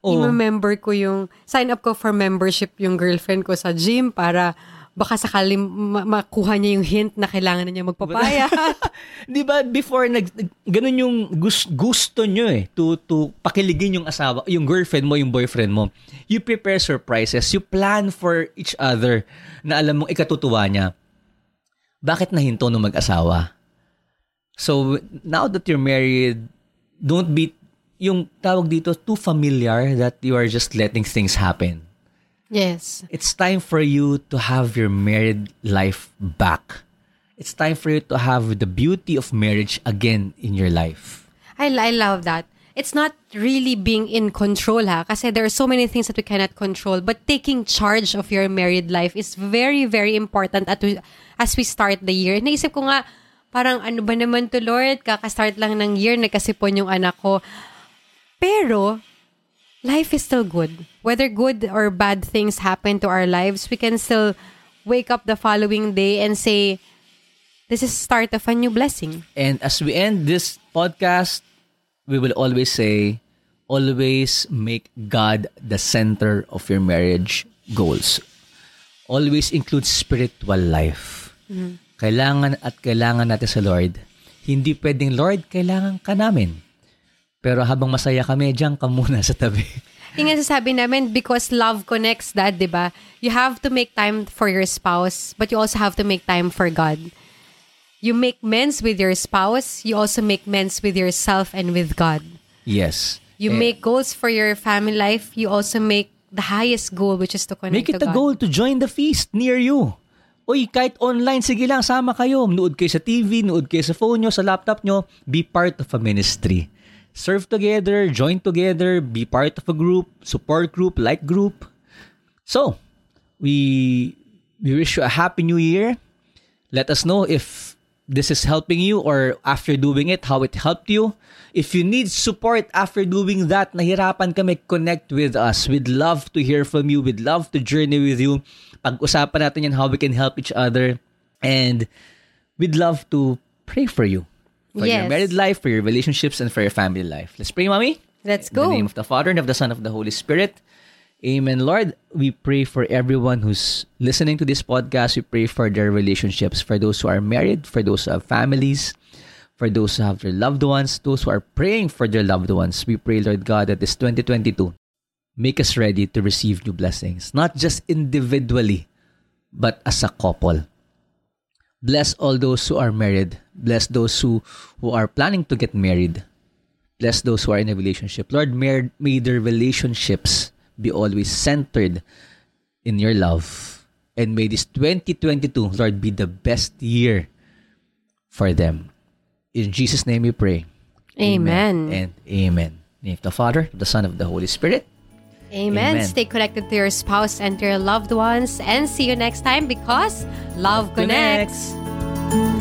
Oo. 0.00 0.16
i-member 0.16 0.80
ko 0.80 0.96
yung, 0.96 1.28
sign 1.44 1.68
up 1.68 1.84
ko 1.84 1.92
for 1.92 2.14
membership 2.16 2.72
yung 2.80 2.96
girlfriend 2.96 3.44
ko 3.44 3.52
sa 3.52 3.76
gym 3.76 4.08
para 4.08 4.56
baka 4.94 5.18
sakali 5.18 5.58
ma- 5.58 6.06
makuha 6.06 6.54
niya 6.54 6.78
yung 6.78 6.86
hint 6.86 7.12
na 7.18 7.26
kailangan 7.26 7.66
na 7.66 7.72
niya 7.74 7.90
magpapaya. 7.90 8.46
'Di 9.30 9.42
ba 9.42 9.66
before 9.66 10.06
nag 10.06 10.30
ganun 10.62 11.02
yung 11.02 11.16
gus, 11.34 11.66
gusto 11.66 12.22
nyo 12.22 12.46
eh 12.46 12.70
to 12.78 12.94
to 13.02 13.34
pakiligin 13.42 13.98
yung 14.00 14.06
asawa, 14.06 14.46
yung 14.46 14.62
girlfriend 14.62 15.10
mo, 15.10 15.18
yung 15.18 15.34
boyfriend 15.34 15.74
mo. 15.74 15.90
You 16.30 16.38
prepare 16.38 16.78
surprises, 16.78 17.50
you 17.50 17.58
plan 17.58 18.14
for 18.14 18.46
each 18.54 18.78
other 18.78 19.26
na 19.66 19.82
alam 19.82 20.06
mong 20.06 20.14
ikatutuwa 20.14 20.62
niya. 20.70 20.94
Bakit 21.98 22.30
nahinto 22.30 22.70
nung 22.70 22.86
mag-asawa? 22.86 23.50
So 24.54 25.02
now 25.26 25.50
that 25.50 25.66
you're 25.66 25.82
married, 25.82 26.46
don't 27.02 27.34
be 27.34 27.50
yung 27.98 28.30
tawag 28.38 28.70
dito 28.70 28.94
too 28.94 29.18
familiar 29.18 29.98
that 29.98 30.22
you 30.22 30.38
are 30.38 30.46
just 30.46 30.78
letting 30.78 31.02
things 31.02 31.34
happen. 31.34 31.82
Yes. 32.50 33.04
It's 33.10 33.32
time 33.34 33.60
for 33.60 33.80
you 33.80 34.18
to 34.30 34.38
have 34.38 34.76
your 34.76 34.88
married 34.88 35.52
life 35.62 36.10
back. 36.20 36.82
It's 37.36 37.52
time 37.52 37.74
for 37.74 37.90
you 37.90 38.00
to 38.12 38.18
have 38.18 38.58
the 38.58 38.66
beauty 38.66 39.16
of 39.16 39.32
marriage 39.32 39.80
again 39.84 40.34
in 40.38 40.54
your 40.54 40.70
life. 40.70 41.28
I, 41.58 41.66
I 41.66 41.90
love 41.90 42.24
that. 42.24 42.46
It's 42.74 42.94
not 42.94 43.14
really 43.34 43.74
being 43.78 44.10
in 44.10 44.34
control 44.34 44.86
ha 44.90 45.06
kasi 45.06 45.30
there 45.30 45.46
are 45.46 45.52
so 45.52 45.66
many 45.66 45.86
things 45.86 46.10
that 46.10 46.18
we 46.18 46.26
cannot 46.26 46.58
control 46.58 46.98
but 46.98 47.22
taking 47.30 47.62
charge 47.62 48.18
of 48.18 48.34
your 48.34 48.50
married 48.50 48.90
life 48.90 49.14
is 49.14 49.38
very 49.38 49.86
very 49.86 50.18
important 50.18 50.66
at 50.66 50.82
we- 50.82 50.98
as 51.38 51.54
we 51.54 51.62
start 51.62 52.02
the 52.02 52.14
year. 52.14 52.42
Naisip 52.42 52.74
ko 52.74 52.90
nga 52.90 53.06
parang 53.54 53.78
ano 53.78 54.02
ba 54.02 54.18
naman 54.18 54.50
to 54.50 54.58
Lord, 54.58 55.06
kaka-start 55.06 55.54
lang 55.54 55.78
ng 55.78 55.94
year 55.94 56.18
nagkasipon 56.18 56.82
yung 56.82 56.90
anak 56.90 57.14
ko. 57.22 57.38
Pero, 58.42 58.98
life 59.84 60.16
is 60.16 60.24
still 60.24 60.42
good. 60.42 60.88
Whether 61.04 61.28
good 61.28 61.68
or 61.68 61.92
bad 61.92 62.24
things 62.24 62.64
happen 62.64 62.98
to 63.04 63.08
our 63.08 63.28
lives, 63.28 63.68
we 63.68 63.76
can 63.76 64.00
still 64.00 64.34
wake 64.84 65.12
up 65.12 65.28
the 65.28 65.36
following 65.36 65.92
day 65.94 66.24
and 66.24 66.36
say, 66.36 66.80
this 67.68 67.84
is 67.84 67.92
start 67.92 68.32
of 68.32 68.48
a 68.48 68.54
new 68.56 68.72
blessing. 68.72 69.24
And 69.36 69.62
as 69.62 69.84
we 69.84 69.94
end 69.94 70.26
this 70.26 70.58
podcast, 70.74 71.44
we 72.08 72.18
will 72.18 72.32
always 72.32 72.72
say, 72.72 73.20
always 73.68 74.48
make 74.50 74.88
God 75.08 75.46
the 75.60 75.78
center 75.78 76.44
of 76.48 76.68
your 76.68 76.80
marriage 76.80 77.46
goals. 77.76 78.20
Always 79.06 79.52
include 79.52 79.84
spiritual 79.84 80.58
life. 80.58 81.36
Kailangan 82.00 82.56
at 82.64 82.80
kailangan 82.80 83.28
natin 83.28 83.48
sa 83.48 83.60
Lord. 83.60 84.00
Hindi 84.44 84.72
pwedeng, 84.76 85.16
Lord, 85.16 85.48
kailangan 85.52 86.00
ka 86.00 86.16
namin. 86.16 86.63
Pero 87.44 87.60
habang 87.60 87.92
masaya 87.92 88.24
kami, 88.24 88.56
diyan 88.56 88.80
ka 88.80 88.88
muna 88.88 89.20
sa 89.20 89.36
tabi. 89.36 89.60
Yung 90.16 90.32
nga 90.32 90.40
sasabi 90.40 90.72
namin, 90.72 91.12
because 91.12 91.52
love 91.52 91.84
connects 91.84 92.32
that, 92.32 92.56
di 92.56 92.64
ba? 92.64 92.88
You 93.20 93.28
have 93.36 93.60
to 93.60 93.68
make 93.68 93.92
time 93.92 94.24
for 94.24 94.48
your 94.48 94.64
spouse, 94.64 95.36
but 95.36 95.52
you 95.52 95.60
also 95.60 95.76
have 95.76 95.92
to 96.00 96.06
make 96.06 96.24
time 96.24 96.48
for 96.48 96.70
God. 96.72 97.12
You 98.00 98.14
make 98.16 98.40
mends 98.40 98.80
with 98.80 98.96
your 98.96 99.12
spouse, 99.18 99.84
you 99.84 99.92
also 99.98 100.22
make 100.22 100.46
mends 100.46 100.80
with 100.80 100.96
yourself 100.96 101.50
and 101.52 101.74
with 101.76 101.98
God. 101.98 102.22
Yes. 102.64 103.18
You 103.42 103.50
Eh, 103.52 103.58
make 103.58 103.82
goals 103.82 104.14
for 104.14 104.30
your 104.30 104.54
family 104.54 104.94
life, 104.94 105.34
you 105.34 105.50
also 105.50 105.82
make 105.82 106.14
the 106.30 106.46
highest 106.46 106.94
goal, 106.94 107.18
which 107.18 107.34
is 107.34 107.44
to 107.50 107.58
connect 107.58 107.74
Make 107.74 107.90
it 107.90 107.98
to 107.98 108.06
a 108.06 108.12
God. 108.12 108.14
goal 108.14 108.32
to 108.38 108.46
join 108.46 108.78
the 108.78 108.88
feast 108.88 109.34
near 109.34 109.58
you. 109.58 109.98
Uy, 110.46 110.68
kahit 110.70 110.94
online, 111.00 111.40
sige 111.42 111.64
lang, 111.66 111.82
sama 111.82 112.14
kayo. 112.14 112.44
Nood 112.46 112.76
kayo 112.78 112.92
sa 112.92 113.00
TV, 113.02 113.40
nood 113.42 113.66
kayo 113.66 113.82
sa 113.82 113.96
phone 113.96 114.22
nyo, 114.22 114.30
sa 114.30 114.44
laptop 114.46 114.84
nyo. 114.84 115.08
Be 115.26 115.42
part 115.42 115.80
of 115.82 115.88
a 115.90 115.98
ministry. 115.98 116.68
Serve 117.14 117.48
together, 117.48 118.10
join 118.10 118.40
together, 118.40 119.00
be 119.00 119.24
part 119.24 119.56
of 119.56 119.68
a 119.68 119.72
group, 119.72 120.10
support 120.26 120.74
group, 120.74 120.98
like 120.98 121.24
group. 121.24 121.64
So, 122.44 122.76
we 123.38 124.18
we 124.58 124.74
wish 124.74 124.98
you 124.98 125.06
a 125.06 125.08
happy 125.08 125.46
new 125.46 125.56
year. 125.56 125.96
Let 126.74 126.90
us 126.90 127.06
know 127.06 127.22
if 127.22 127.78
this 128.10 128.30
is 128.30 128.44
helping 128.44 128.80
you 128.80 129.00
or 129.00 129.38
after 129.44 129.76
doing 129.76 130.08
it, 130.08 130.26
how 130.26 130.42
it 130.42 130.54
helped 130.58 130.90
you. 130.90 131.14
If 131.54 131.70
you 131.70 131.84
need 131.84 132.10
support 132.10 132.68
after 132.74 133.06
doing 133.06 133.46
that, 133.48 133.72
nahirapan 133.72 134.34
kami, 134.34 134.58
connect 134.66 135.12
with 135.14 135.36
us. 135.36 135.68
We'd 135.68 135.88
love 135.88 136.32
to 136.34 136.42
hear 136.42 136.66
from 136.66 136.90
you. 136.90 137.00
We'd 137.00 137.22
love 137.22 137.54
to 137.54 137.62
journey 137.62 138.02
with 138.02 138.18
you. 138.18 138.42
Pag-usapan 138.82 139.40
natin 139.40 139.70
yan 139.70 139.78
how 139.78 139.86
we 139.86 139.96
can 139.96 140.12
help 140.12 140.34
each 140.36 140.52
other. 140.52 140.98
And 141.40 141.86
we'd 142.58 142.74
love 142.74 143.08
to 143.14 143.38
pray 143.70 143.86
for 143.86 144.04
you. 144.04 144.26
For 144.76 144.86
your 144.86 145.08
married 145.08 145.32
life, 145.32 145.62
for 145.62 145.68
your 145.68 145.82
relationships, 145.82 146.40
and 146.40 146.50
for 146.50 146.60
your 146.60 146.70
family 146.70 147.04
life. 147.04 147.34
Let's 147.38 147.50
pray, 147.50 147.68
Mommy. 147.68 148.00
Let's 148.24 148.48
go. 148.50 148.64
In 148.64 148.68
the 148.68 148.74
name 148.76 148.86
of 148.86 148.94
the 148.94 149.04
Father, 149.04 149.30
and 149.30 149.38
of 149.38 149.46
the 149.46 149.54
Son, 149.54 149.70
and 149.70 149.78
of 149.78 149.84
the 149.84 149.90
Holy 149.90 150.10
Spirit. 150.10 150.60
Amen. 151.24 151.60
Lord, 151.60 151.94
we 152.12 152.32
pray 152.32 152.64
for 152.64 152.84
everyone 152.90 153.40
who's 153.40 153.86
listening 153.98 154.36
to 154.38 154.44
this 154.44 154.62
podcast. 154.62 155.16
We 155.16 155.22
pray 155.22 155.46
for 155.46 155.70
their 155.70 155.90
relationships, 155.90 156.60
for 156.60 156.78
those 156.78 157.00
who 157.00 157.08
are 157.08 157.20
married, 157.20 157.66
for 157.66 157.82
those 157.82 158.04
who 158.04 158.10
have 158.10 158.24
families, 158.24 158.92
for 159.56 159.70
those 159.70 159.96
who 159.96 160.02
have 160.02 160.20
their 160.20 160.32
loved 160.32 160.62
ones, 160.62 160.98
those 160.98 161.22
who 161.22 161.30
are 161.30 161.40
praying 161.40 161.88
for 161.88 162.08
their 162.08 162.24
loved 162.24 162.50
ones. 162.50 162.84
We 162.86 162.98
pray, 162.98 163.20
Lord 163.20 163.46
God, 163.46 163.68
that 163.68 163.80
this 163.80 163.96
2022, 163.96 164.74
make 165.36 165.60
us 165.60 165.76
ready 165.76 166.06
to 166.08 166.20
receive 166.20 166.66
new 166.66 166.72
blessings, 166.72 167.32
not 167.32 167.56
just 167.56 167.82
individually, 167.88 168.88
but 169.52 169.80
as 169.86 170.02
a 170.02 170.10
couple. 170.10 170.66
Bless 171.84 172.16
all 172.16 172.40
those 172.40 172.64
who 172.66 172.80
are 172.80 172.90
married. 172.90 173.36
Bless 173.52 173.86
those 173.86 174.16
who, 174.16 174.40
who 174.80 174.96
are 174.96 175.06
planning 175.06 175.44
to 175.52 175.56
get 175.56 175.76
married. 175.76 176.24
Bless 176.98 177.20
those 177.20 177.44
who 177.44 177.52
are 177.52 177.60
in 177.60 177.68
a 177.68 177.76
relationship. 177.76 178.32
Lord, 178.32 178.56
may, 178.56 178.88
may 178.98 179.18
their 179.20 179.38
relationships 179.38 180.50
be 180.80 180.90
always 180.90 181.30
centered 181.30 182.02
in 182.84 182.98
your 182.98 183.12
love. 183.12 183.84
And 184.16 184.34
may 184.34 184.48
this 184.48 184.64
2022, 184.64 185.76
Lord, 185.76 186.00
be 186.00 186.08
the 186.08 186.26
best 186.26 186.72
year 186.80 187.28
for 188.30 188.54
them. 188.54 188.88
In 189.52 189.70
Jesus' 189.70 190.06
name 190.06 190.22
we 190.22 190.32
pray. 190.32 190.64
Amen. 191.20 191.92
And 191.92 192.14
amen. 192.26 192.80
In 193.02 193.02
the 193.02 193.06
name 193.12 193.14
of 193.20 193.22
the 193.22 193.30
Father, 193.30 193.68
the 193.74 193.84
Son, 193.84 194.04
of 194.04 194.16
the 194.16 194.24
Holy 194.24 194.46
Spirit. 194.46 194.86
Amen. 195.54 195.96
Amen. 195.96 196.04
Stay 196.04 196.24
connected 196.24 196.68
to 196.68 196.74
your 196.74 196.90
spouse 196.90 197.40
and 197.40 197.58
to 197.60 197.64
your 197.64 197.78
loved 197.78 198.10
ones. 198.10 198.60
And 198.60 198.88
see 198.88 199.08
you 199.08 199.14
next 199.14 199.42
time 199.42 199.66
because 199.66 200.26
love 200.56 200.92
connects. 200.94 201.72
connects. 201.72 202.53